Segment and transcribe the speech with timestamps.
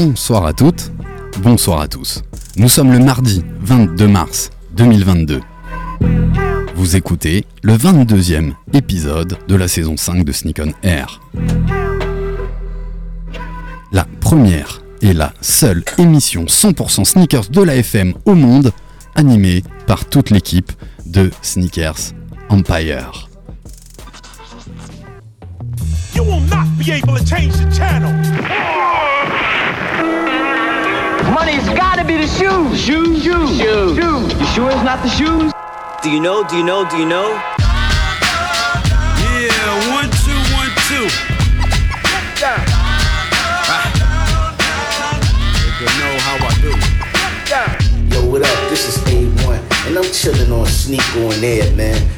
[0.00, 0.92] Bonsoir à toutes,
[1.42, 2.22] bonsoir à tous.
[2.54, 5.40] Nous sommes le mardi 22 mars 2022.
[6.76, 11.20] Vous écoutez le 22e épisode de la saison 5 de Sneak on Air.
[13.90, 18.70] La première et la seule émission 100% sneakers de la FM au monde,
[19.16, 20.70] animée par toute l'équipe
[21.06, 22.12] de Sneakers
[22.50, 23.28] Empire.
[31.38, 32.80] Money's gotta be the shoes.
[32.80, 33.96] Shoes, shoes, shoes.
[33.96, 34.40] shoes.
[34.40, 35.52] You sure it's not the shoes?
[36.02, 36.42] Do you know?
[36.42, 36.84] Do you know?
[36.90, 37.28] Do you know?
[39.22, 41.06] Yeah, one, two, one, two.
[45.78, 46.74] You know how I do.
[48.12, 48.58] Yo, what up?
[48.68, 52.17] This is A1, and I'm chilling on Sneak on Air, man.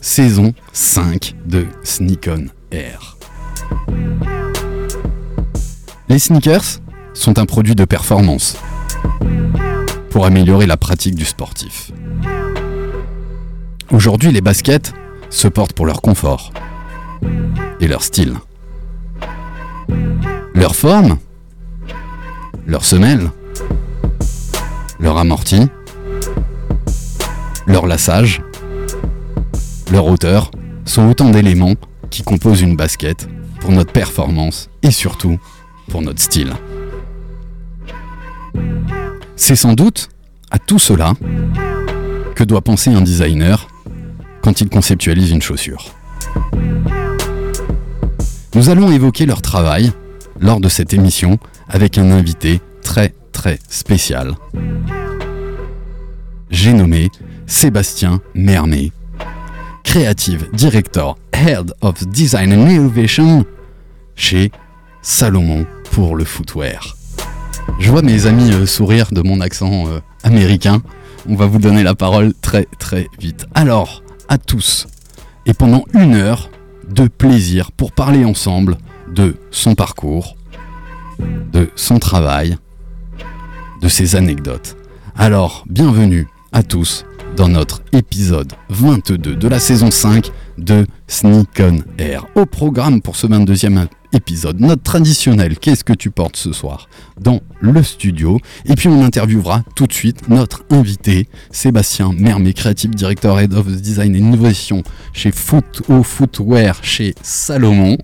[0.00, 3.16] saison 5 de Sneak on Air.
[6.08, 6.80] Les sneakers
[7.14, 8.56] sont un produit de performance
[10.10, 11.92] pour améliorer la pratique du sportif.
[13.90, 14.92] Aujourd'hui, les baskets
[15.28, 16.52] se portent pour leur confort
[17.80, 18.34] et leur style.
[20.54, 21.18] Leur forme,
[22.66, 23.30] leur semelle,
[24.98, 25.66] leur amorti,
[27.66, 28.42] leur lassage,
[29.90, 30.50] leur hauteur
[30.84, 31.74] sont autant d'éléments
[32.10, 33.28] qui composent une basket
[33.60, 35.38] pour notre performance et surtout
[35.88, 36.52] pour notre style.
[39.36, 40.08] C'est sans doute
[40.50, 41.14] à tout cela
[42.34, 43.68] que doit penser un designer
[44.42, 45.84] quand il conceptualise une chaussure.
[48.54, 49.92] Nous allons évoquer leur travail
[50.40, 54.34] lors de cette émission avec un invité très très spécial.
[56.50, 57.10] J'ai nommé
[57.46, 58.92] Sébastien Mermet,
[59.84, 63.44] Creative Director Head of Design and Innovation
[64.14, 64.50] chez
[65.02, 66.96] Salomon pour le footwear.
[67.78, 70.82] Je vois mes amis euh, sourire de mon accent euh, américain.
[71.28, 73.46] On va vous donner la parole très très vite.
[73.54, 74.86] Alors, à tous,
[75.46, 76.50] et pendant une heure
[76.88, 78.76] de plaisir pour parler ensemble
[79.08, 80.36] de son parcours,
[81.52, 82.56] de son travail,
[83.80, 84.76] de ses anecdotes.
[85.16, 87.04] Alors, bienvenue à tous
[87.40, 92.26] dans notre épisode 22 de la saison 5 de Sneak on Air.
[92.34, 97.40] Au programme pour ce 22e épisode, notre traditionnel Qu'est-ce que tu portes ce soir dans
[97.60, 98.38] le studio.
[98.66, 103.66] Et puis on interviewera tout de suite notre invité, Sébastien Mermet, Creative Director Head of
[103.66, 104.82] Design et Innovation
[105.12, 107.98] chez Foot au Footwear chez Salomon.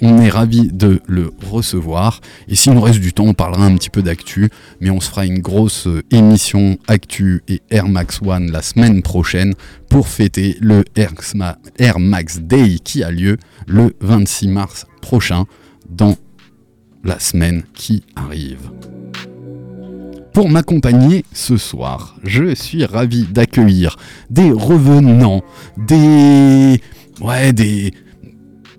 [0.00, 2.20] On est ravi de le recevoir.
[2.48, 4.50] Et s'il nous reste du temps, on parlera un petit peu d'actu,
[4.80, 9.02] mais on se fera une grosse euh, émission actu et Air Max One la semaine
[9.02, 9.54] prochaine
[9.88, 13.36] pour fêter le Air Ma- Air Max Day qui a lieu
[13.66, 15.44] le 26 mars prochain
[15.88, 16.16] dans
[17.04, 18.70] la semaine qui arrive.
[20.32, 23.96] Pour m'accompagner ce soir, je suis ravi d'accueillir
[24.30, 25.42] des revenants,
[25.76, 26.80] des
[27.20, 27.92] ouais, des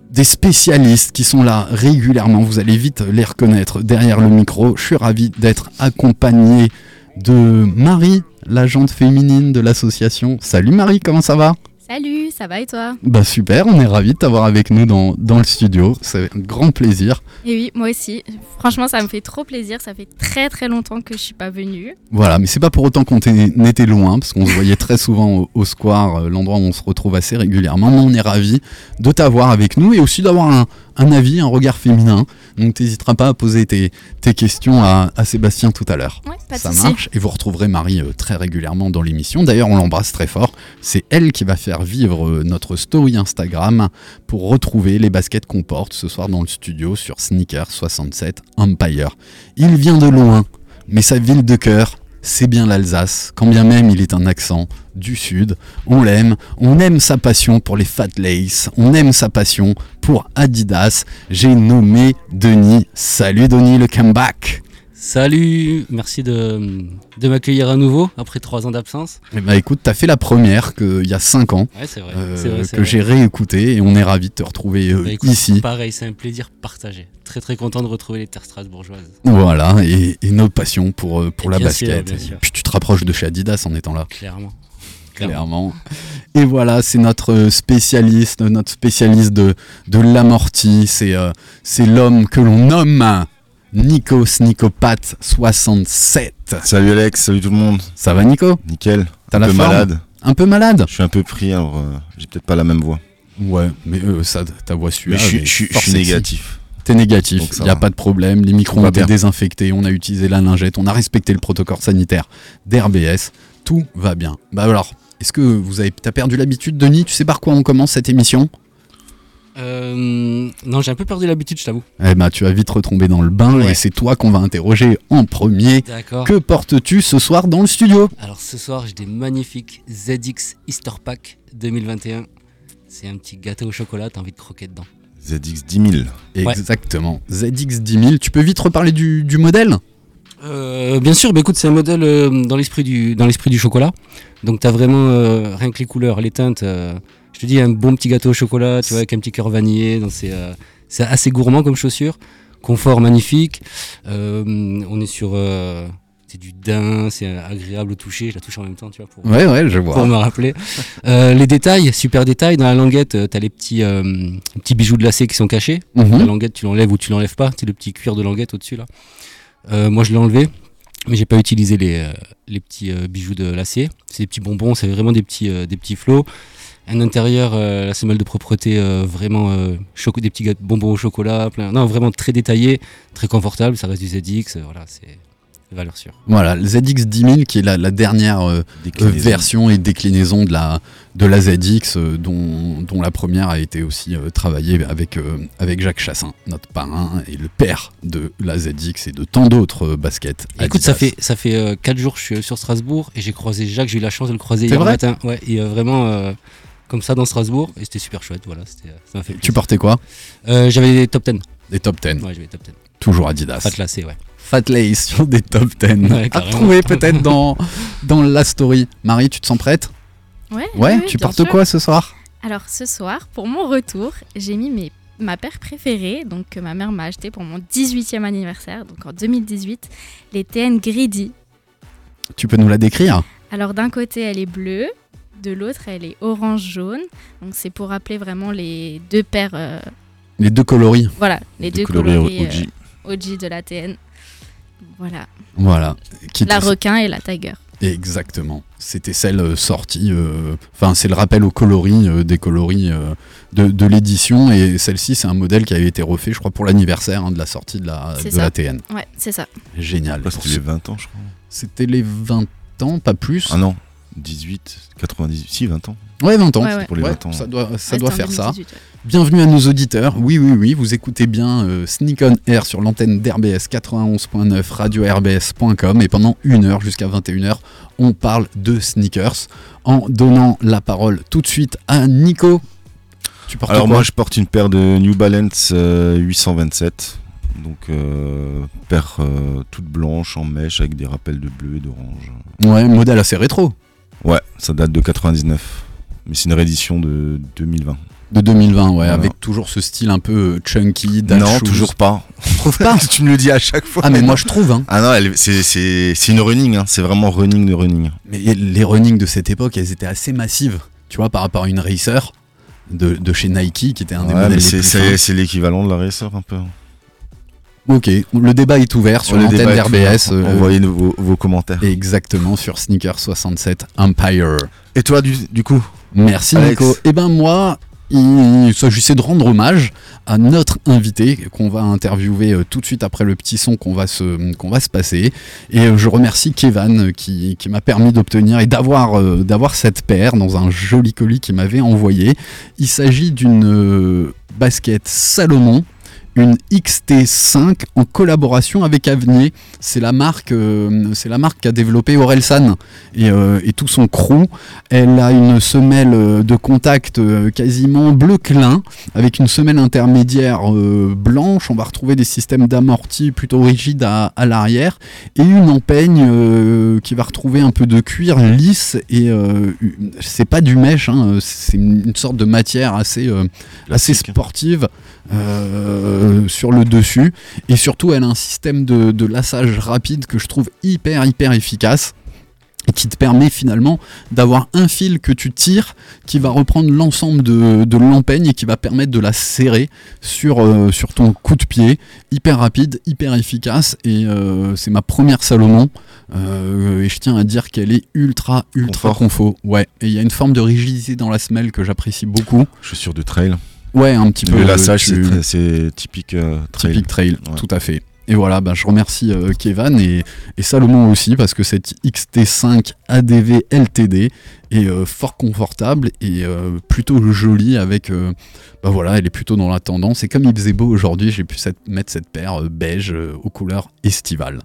[0.09, 2.41] des spécialistes qui sont là régulièrement.
[2.41, 4.75] Vous allez vite les reconnaître derrière le micro.
[4.77, 6.69] Je suis ravi d'être accompagné
[7.17, 7.33] de
[7.75, 10.37] Marie, l'agente féminine de l'association.
[10.41, 11.53] Salut Marie, comment ça va?
[11.85, 15.15] Salut, ça va et toi Bah super, on est ravi de t'avoir avec nous dans,
[15.17, 15.97] dans le studio.
[16.01, 17.21] C'est un grand plaisir.
[17.45, 18.23] Et oui, moi aussi.
[18.57, 19.81] Franchement, ça me fait trop plaisir.
[19.81, 21.97] Ça fait très très longtemps que je suis pas venue.
[22.09, 24.97] Voilà, mais c'est pas pour autant qu'on t'ait- n'était loin, parce qu'on se voyait très
[24.97, 27.91] souvent au, au square, euh, l'endroit où on se retrouve assez régulièrement.
[27.91, 28.61] Mais on est ravi
[29.01, 30.65] de t'avoir avec nous et aussi d'avoir un,
[30.95, 32.25] un avis, un regard féminin.
[32.57, 33.91] Donc t'hésiteras pas à poser tes,
[34.21, 36.21] tes questions à, à Sébastien tout à l'heure.
[36.27, 39.43] Ouais, Ça marche et vous retrouverez Marie euh, très régulièrement dans l'émission.
[39.43, 40.51] D'ailleurs, on l'embrasse très fort.
[40.81, 43.89] C'est elle qui va faire vivre euh, notre story Instagram
[44.27, 49.15] pour retrouver les baskets qu'on porte ce soir dans le studio sur Sneaker 67 Empire.
[49.57, 50.45] Il vient de loin,
[50.87, 54.67] mais sa ville de cœur, c'est bien l'Alsace, quand bien même il est un accent
[54.95, 55.55] du sud.
[55.87, 60.29] On l'aime, on aime sa passion pour les fat lace, on aime sa passion pour
[60.35, 61.05] Adidas.
[61.29, 62.87] J'ai nommé Denis.
[62.93, 64.61] Salut Denis le comeback.
[65.05, 66.85] Salut, merci de,
[67.19, 69.19] de m'accueillir à nouveau après trois ans d'absence.
[69.35, 72.13] Eh ben, écoute, t'as fait la première que- il y a 5 ans, Ouais, vrai.
[72.15, 75.29] euh, vrai, que j'ai réécouté et on est ravis de te retrouver euh, Bah, écoute,
[75.29, 75.59] ici.
[75.59, 77.09] Pareil, c'est un plaisir partagé.
[77.25, 79.11] Très très content de retrouver les terres strasbourgeoises.
[79.25, 82.05] Voilà, et, et nos passions pour, euh, pour Et la basket.
[82.05, 82.35] bien sûr.
[82.35, 84.07] Et puis tu te rapproches de chez Adidas en étant là.
[84.09, 84.53] Clairement.
[85.15, 85.73] Clairement.
[86.35, 89.53] Et voilà, c'est notre spécialiste, notre spécialiste de,
[89.87, 90.87] de l'amorti.
[90.87, 91.31] C'est euh,
[91.63, 93.25] c'est l'homme que l'on nomme
[93.73, 96.33] Nico Snicopat 67.
[96.63, 97.81] Salut Alex, salut tout le monde.
[97.95, 98.59] Ça va Nico?
[98.67, 99.05] Nickel.
[99.29, 99.67] T'as un la peu forme?
[99.69, 99.99] malade.
[100.21, 100.85] Un peu malade?
[100.87, 102.99] Je suis un peu pris, alors euh, j'ai peut-être pas la même voix.
[103.41, 105.19] Ouais, mais euh, ça, ta voix suave.
[105.19, 106.59] Je suis, je je négatif.
[106.83, 107.79] T'es négatif, il n'y a va.
[107.79, 108.43] pas de problème.
[108.43, 111.77] Les micros ont été désinfectés, on a utilisé la lingette, on a respecté le protocole
[111.79, 112.27] sanitaire
[112.65, 113.31] d'RBS.
[113.63, 114.35] Tout va bien.
[114.51, 117.63] Bah alors, est-ce que vous avez t'as perdu l'habitude, Denis Tu sais par quoi on
[117.63, 118.49] commence cette émission
[119.57, 121.83] Euh, non, j'ai un peu perdu l'habitude, je t'avoue.
[122.03, 123.71] Eh bah, tu vas vite retomber dans le bain Ouais.
[123.71, 125.81] et c'est toi qu'on va interroger en premier.
[125.81, 126.25] D'accord.
[126.25, 130.91] Que portes-tu ce soir dans le studio Alors ce soir, j'ai des magnifiques ZX Easter
[131.03, 132.25] Pack 2021.
[132.87, 134.85] C'est un petit gâteau au chocolat, t'as envie de croquer dedans.
[135.25, 136.03] ZX 10 000.
[136.35, 136.51] Ouais.
[136.51, 137.21] Exactement.
[137.31, 138.17] ZX 10 000.
[138.17, 139.77] Tu peux vite reparler du, du modèle
[140.43, 143.57] Euh, bien sûr, bah écoute, c'est un modèle euh, dans l'esprit du, dans l'esprit du
[143.59, 143.91] chocolat.
[144.43, 146.63] Donc t'as vraiment euh, rien que les couleurs, les teintes.
[146.63, 146.93] euh,
[147.31, 149.49] je te dis, un bon petit gâteau au chocolat, tu vois, avec un petit cœur
[149.49, 149.99] vanillé.
[149.99, 150.53] Donc c'est, euh,
[150.89, 152.17] c'est assez gourmand comme chaussure.
[152.61, 153.61] Confort magnifique.
[154.07, 155.87] Euh, on est sur, euh,
[156.27, 158.29] c'est du daim, c'est agréable au toucher.
[158.29, 160.05] Je la touche en même temps, tu vois, pour, Ouais, ouais, je pour vois.
[160.05, 160.53] me rappeler.
[161.05, 162.57] Euh, les détails, super détails.
[162.57, 164.03] Dans la languette, euh, t'as les petits, euh,
[164.59, 165.79] petits bijoux de lacet qui sont cachés.
[165.95, 166.25] La Mhm.
[166.25, 167.51] languette, tu l'enlèves ou tu l'enlèves pas.
[167.57, 168.85] C'est le petit cuir de languette au-dessus là.
[169.71, 170.49] Euh, moi, je l'ai enlevé,
[171.07, 172.13] mais j'ai pas utilisé les, euh,
[172.47, 173.89] les petits euh, bijoux de l'acier.
[174.07, 176.25] C'est des petits bonbons, c'est vraiment des petits, des petits flots.
[176.87, 181.71] Un intérieur, la semelle de propreté, vraiment des petits bonbons au chocolat, plein.
[181.71, 182.81] Non, vraiment très détaillé,
[183.13, 183.77] très confortable.
[183.77, 185.17] Ça reste du ZX, voilà, c'est
[185.73, 186.13] valeur sûre.
[186.27, 188.61] Voilà, le ZX 10 000 qui est la, la dernière euh,
[189.01, 190.79] euh, version et déclinaison de la,
[191.15, 195.37] de la ZX, euh, dont, dont la première a été aussi euh, travaillée avec, euh,
[195.59, 199.89] avec Jacques Chassin, notre parrain et le père de la ZX et de tant d'autres
[199.93, 200.47] euh, baskets.
[200.61, 203.67] Écoute, ça fait, ça fait 4 jours que je suis sur Strasbourg et j'ai croisé
[203.67, 205.17] Jacques, j'ai eu la chance de le croiser hier vrai matin.
[205.23, 206.33] Ouais, et euh, vraiment euh,
[206.87, 209.77] comme ça dans Strasbourg et c'était super chouette, voilà, c'était, ça m'a fait Tu portais
[209.77, 209.99] quoi?
[210.47, 211.39] Euh, J'avais des top 10.
[211.71, 212.07] Des top 10.
[212.23, 212.71] Ouais, j'avais des top 10.
[212.99, 213.59] Toujours Adidas.
[213.61, 214.15] Pas classé, ouais.
[214.43, 216.11] Fat Lace sur des top 10.
[216.11, 217.57] Ouais, à trouver peut-être dans,
[218.03, 218.87] dans la story.
[219.03, 219.89] Marie, tu te sens prête?
[220.51, 221.47] Ouais, Ouais, oui, tu bien portes sûr.
[221.47, 222.15] quoi ce soir?
[222.43, 226.73] Alors ce soir, pour mon retour, j'ai mis mes, ma paire préférée, donc que ma
[226.75, 229.89] mère m'a acheté pour mon 18e anniversaire, donc en 2018,
[230.33, 231.31] les TN Greedy.
[232.35, 233.23] Tu peux nous la décrire?
[233.51, 234.87] Alors d'un côté elle est bleue,
[235.41, 237.01] de l'autre elle est orange-jaune,
[237.41, 239.79] donc c'est pour rappeler vraiment les deux paires, euh,
[240.37, 241.07] Les deux coloris.
[241.17, 242.67] voilà, les deux coloris coloris OG.
[243.07, 243.95] euh, OG de la TN.
[244.99, 245.25] Voilà,
[245.55, 245.95] Voilà.
[246.33, 247.53] Qui la requin et la tiger.
[247.81, 248.63] Exactement.
[248.79, 250.09] C'était celle euh, sortie.
[250.11, 253.13] euh, Enfin, c'est le rappel aux coloris euh, des coloris euh,
[253.51, 254.51] de, de l'édition.
[254.51, 257.37] Et celle-ci, c'est un modèle qui avait été refait, je crois, pour l'anniversaire hein, de
[257.37, 258.41] la sortie de la, C'est de ça.
[258.43, 258.79] la TN.
[258.93, 259.47] Ouais, c'est ça.
[259.77, 260.21] Génial.
[260.29, 261.19] C'était les 20 ans, je crois.
[261.49, 262.45] C'était les 20
[262.81, 263.49] ans, pas plus.
[263.51, 263.75] Ah non,
[264.17, 265.95] 18, 98, si 20 ans.
[266.21, 266.63] Ouais, 20 ans.
[266.63, 266.85] Ouais, ouais.
[266.85, 267.31] Pour les Ouais, 20 ans.
[267.33, 268.51] ça doit, ça Ouais, doit faire ça.
[268.53, 268.77] 2018, ouais.
[269.05, 270.15] Bienvenue à nos auditeurs.
[270.17, 276.01] Oui, oui, oui, vous écoutez bien euh, Sneak on Air sur l'antenne d'RBS 91.9, radio-rbs.com.
[276.01, 277.57] Et pendant une heure jusqu'à 21h,
[277.99, 279.47] on parle de sneakers
[279.83, 282.61] en donnant la parole tout de suite à Nico.
[283.49, 287.19] Tu portes Alors moi je porte une paire de New Balance euh, 827.
[287.61, 292.31] Donc euh, paire euh, toute blanche en mèche avec des rappels de bleu et d'orange.
[292.63, 293.73] Ouais, modèle assez rétro
[294.23, 295.83] Ouais, ça date de 99.
[296.25, 297.97] Mais c'est une réédition de 2020.
[298.31, 299.13] De 2020, ouais, Voilà.
[299.13, 301.63] avec toujours ce style un peu euh, chunky, non, shoes.
[301.65, 302.23] toujours pas.
[302.57, 304.01] trouve pas tu me le dis à chaque fois.
[304.05, 304.83] Ah, mais moi je trouve, hein.
[304.87, 306.85] Ah non, c'est- une running, hein.
[306.87, 308.09] c'est vraiment running de running.
[308.29, 311.69] Mais les running de cette époque, elles étaient assez massives, tu vois, par rapport à
[311.69, 312.31] une racer
[312.89, 315.97] de, de chez Nike, qui était un des Ouais, modèles les c'est- l'équivalent de la
[315.97, 316.57] racer un peu.
[317.89, 320.29] Ok, le débat est ouvert sur l'antenne d'RBS.
[320.31, 321.83] euh, Envoyez vos, vos commentaires.
[321.83, 324.57] Exactement, sur Sneaker 67 Empire.
[324.95, 325.85] Et toi, du, du coup?
[326.15, 326.79] Merci Alex.
[326.79, 326.95] Nico.
[327.03, 327.77] Et ben moi,
[328.09, 329.91] il s'agissait de rendre hommage
[330.25, 333.93] à notre invité qu'on va interviewer euh, tout de suite après le petit son qu'on
[333.93, 335.33] va se, passer.
[335.69, 340.33] Et euh, je remercie Kevan euh, qui, m'a permis d'obtenir et d'avoir d'avoir cette paire
[340.33, 342.33] dans un joli colis qu'il m'avait envoyé.
[342.77, 345.83] Il s'agit d'une basket Salomon
[346.35, 349.51] une XT5 en collaboration avec Avenir.
[349.79, 352.75] C'est la marque, euh, c'est la marque qu'a développé Orelsan
[353.15, 354.45] et, euh, et tout son crew.
[354.89, 358.81] Elle a une semelle euh, de contact euh, quasiment bleu clin
[359.13, 361.69] avec une semelle intermédiaire euh, blanche.
[361.69, 364.99] On va retrouver des systèmes d'amorti plutôt rigides à, à l'arrière
[365.35, 369.29] et une empeigne qui va retrouver un peu de cuir lisse et
[370.19, 373.29] c'est pas du mèche, hein, c'est une sorte de matière assez,
[373.89, 374.87] assez sportive
[375.31, 377.33] euh, sur le dessus
[377.69, 381.51] et surtout elle a un système de, de lassage rapide que je trouve hyper hyper
[381.53, 382.13] efficace
[382.87, 383.99] et qui te permet finalement
[384.31, 388.65] d'avoir un fil que tu tires qui va reprendre l'ensemble de, de l'empeigne et qui
[388.65, 389.89] va permettre de la serrer
[390.21, 391.99] sur, euh, sur ton coup de pied.
[392.31, 395.89] Hyper rapide, hyper efficace et euh, c'est ma première Salomon.
[396.35, 399.17] Euh, et je tiens à dire qu'elle est ultra ultra Confort.
[399.17, 399.57] confo.
[399.63, 402.65] Ouais, et il y a une forme de rigidité dans la semelle que j'apprécie beaucoup.
[402.81, 403.55] Chaussures de trail.
[403.93, 404.57] Ouais, un petit peu.
[404.57, 406.93] Le lassage, tu- c'est typique euh, trail.
[406.93, 407.55] Typique trail, Ouais.
[407.57, 408.01] tout à fait.
[408.27, 410.23] Et voilà, bah, je remercie euh, Kevan et,
[410.57, 414.29] et Salomon aussi parce que cette XT5 ADV LTD
[414.71, 418.09] est euh, fort confortable et euh, plutôt jolie avec.
[418.81, 420.23] bah voilà, elle est plutôt dans la tendance.
[420.23, 423.89] Et comme il faisait beau aujourd'hui, j'ai pu cette- mettre cette paire beige aux couleurs
[424.03, 424.59] estivales.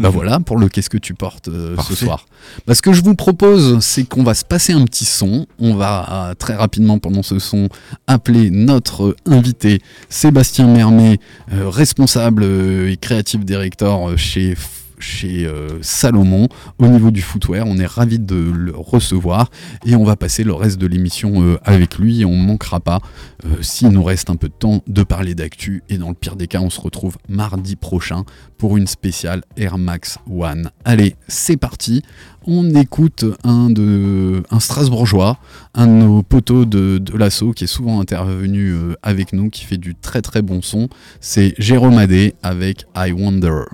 [0.00, 2.26] Bah voilà pour le qu'est-ce que tu portes euh, ce soir.
[2.66, 5.46] Bah, ce que je vous propose, c'est qu'on va se passer un petit son.
[5.58, 7.68] On va euh, très rapidement pendant ce son
[8.06, 11.18] appeler notre euh, invité Sébastien Mermet,
[11.52, 14.54] euh, responsable et créatif director euh, chez
[15.00, 17.66] chez euh, Salomon au niveau du footwear.
[17.66, 19.50] On est ravis de le recevoir
[19.84, 22.80] et on va passer le reste de l'émission euh, avec lui et on ne manquera
[22.80, 23.00] pas,
[23.44, 25.82] euh, s'il nous reste un peu de temps, de parler d'actu.
[25.88, 28.24] Et dans le pire des cas, on se retrouve mardi prochain
[28.58, 30.70] pour une spéciale Air Max One.
[30.84, 32.02] Allez, c'est parti.
[32.46, 35.38] On écoute un de un Strasbourgeois,
[35.74, 39.76] un de nos poteaux de, de l'assaut qui est souvent intervenu avec nous, qui fait
[39.76, 40.88] du très très bon son.
[41.20, 43.64] C'est Jérôme Adé avec I Wonder.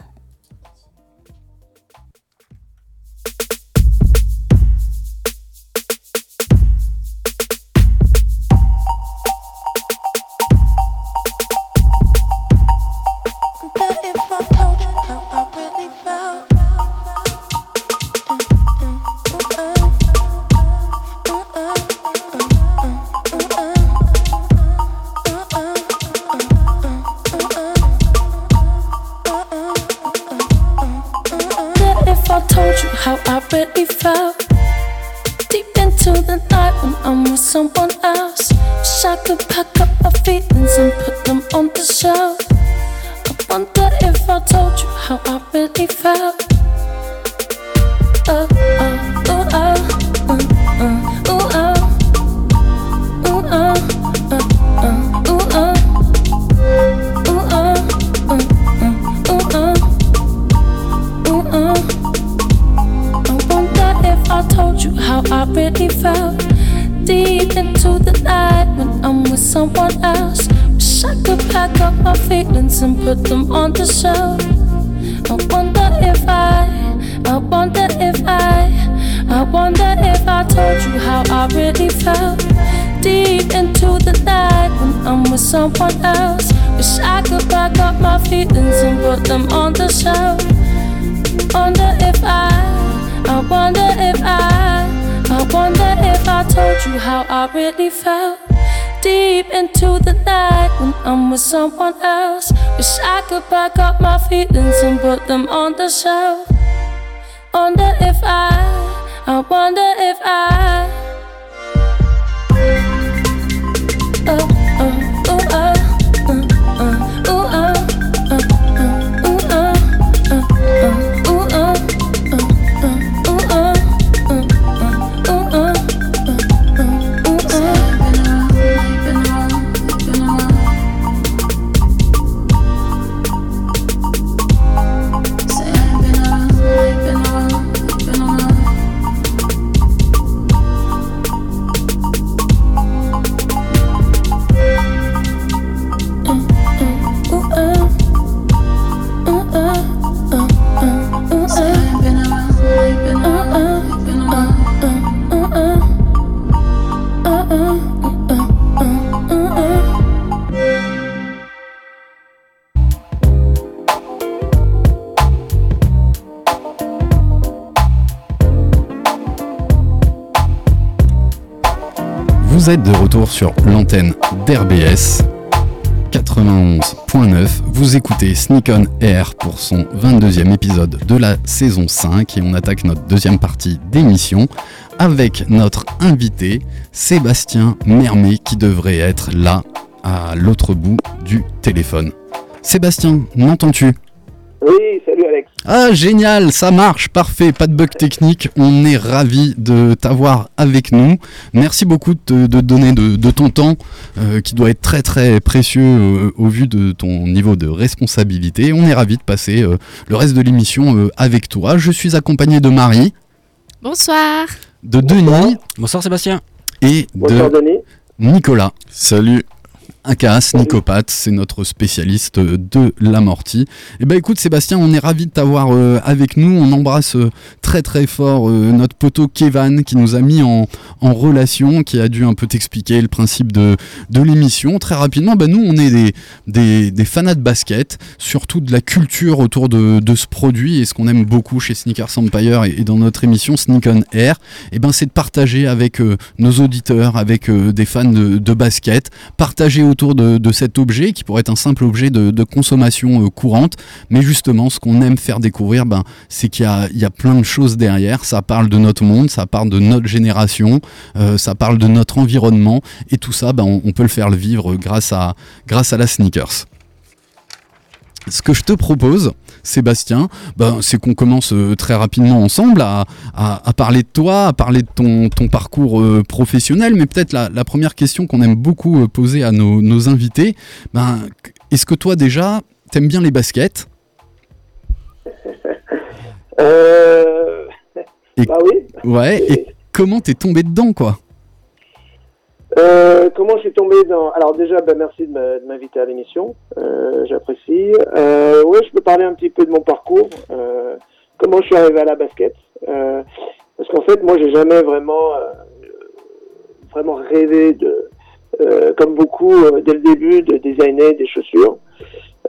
[93.49, 94.87] Wonder if I,
[95.31, 98.39] I wonder if I told you how I really felt.
[99.03, 102.53] Deep into the night when I'm with someone else.
[102.77, 106.49] Wish I could back up my feelings and put them on the shelf.
[107.55, 108.51] Wonder if I,
[109.27, 110.91] I wonder if I.
[114.29, 114.56] Oh,
[173.29, 174.15] Sur l'antenne
[174.47, 175.23] d'RBS
[176.13, 177.49] 91.9.
[177.67, 182.55] Vous écoutez Sneak on Air pour son 22e épisode de la saison 5 et on
[182.55, 184.47] attaque notre deuxième partie d'émission
[184.99, 189.63] avec notre invité Sébastien Mermet qui devrait être là
[190.03, 192.13] à l'autre bout du téléphone.
[192.63, 193.95] Sébastien, m'entends-tu?
[194.67, 195.49] Oui, salut Alex.
[195.65, 200.91] Ah génial, ça marche, parfait, pas de bug technique, on est ravi de t'avoir avec
[200.91, 201.19] nous.
[201.53, 203.77] Merci beaucoup de, te- de donner de, de ton temps
[204.19, 208.73] euh, qui doit être très très précieux euh, au vu de ton niveau de responsabilité.
[208.73, 209.77] On est ravi de passer euh,
[210.09, 211.79] le reste de l'émission euh, avec toi.
[211.79, 213.13] Je suis accompagné de Marie,
[213.83, 214.47] Bonsoir.
[214.83, 216.41] de Denis Bonsoir Sébastien.
[216.83, 217.79] et Bonsoir de Denis.
[218.19, 218.73] Nicolas.
[218.91, 219.45] Salut.
[220.07, 223.67] Akas, Nicopathe, c'est notre spécialiste de l'amorti.
[223.99, 226.57] Et ben écoute Sébastien, on est ravi de t'avoir euh, avec nous.
[226.57, 230.69] On embrasse euh, très très fort euh, notre poteau Kevan qui nous a mis en,
[231.01, 233.77] relation, qui a dû un peu t'expliquer le principe de,
[234.11, 234.79] de l'émission.
[234.79, 236.13] Très rapidement, ben nous on est des,
[236.47, 240.85] des, des fanats de basket, surtout de la culture autour de, de ce produit et
[240.85, 244.39] ce qu'on aime beaucoup chez Sneakers Empire et, dans notre émission Sneak on Air,
[244.71, 246.01] et ben c'est de partager avec
[246.39, 251.25] nos auditeurs, avec des fans de, de basket, partager autour de, de cet objet qui
[251.25, 253.75] pourrait être un simple objet de, consommation euh, courante.
[254.11, 257.77] Mais justement, ce qu'on aime faire découvrir, ben, c'est qu'il y a, plein de choses
[257.77, 258.25] derrière.
[258.25, 260.81] Ça parle de notre monde, ça parle de notre génération,
[261.17, 262.83] euh, ça parle de notre environnement.
[263.11, 265.35] Et tout ça, ben, on, peut le faire vivre grâce à
[265.67, 266.67] la sneakers.
[268.29, 273.05] Ce que je te propose, Sébastien, ben, c'est qu'on commence euh, très rapidement ensemble à,
[273.35, 277.33] à- à parler de toi, à parler de ton, ton parcours euh, professionnel, mais peut-être
[277.33, 280.57] la, la première question qu'on aime beaucoup euh, poser à nos, nos invités,
[280.93, 281.21] ben,
[281.71, 283.89] est-ce que toi déjà, t'aimes bien les baskets?
[286.61, 287.67] Euh...
[288.37, 288.73] Et- Bah oui.
[289.05, 291.19] Ouais, et comment t'es tombé dedans, quoi?
[292.79, 294.31] Euh, comment je suis tombé dans...
[294.33, 296.55] Alors déjà, bah, merci de m'inviter à l'émission.
[296.77, 297.93] Euh, J'apprécie.
[298.17, 300.29] Euh, ouais, je peux parler un petit peu de mon parcours.
[301.39, 302.55] Comment je suis arrivé à la basket.
[302.85, 305.33] Parce qu'en fait, moi, j'ai jamais vraiment,
[306.93, 308.09] vraiment rêvé de,
[308.97, 311.79] comme beaucoup dès le début, de designer des chaussures.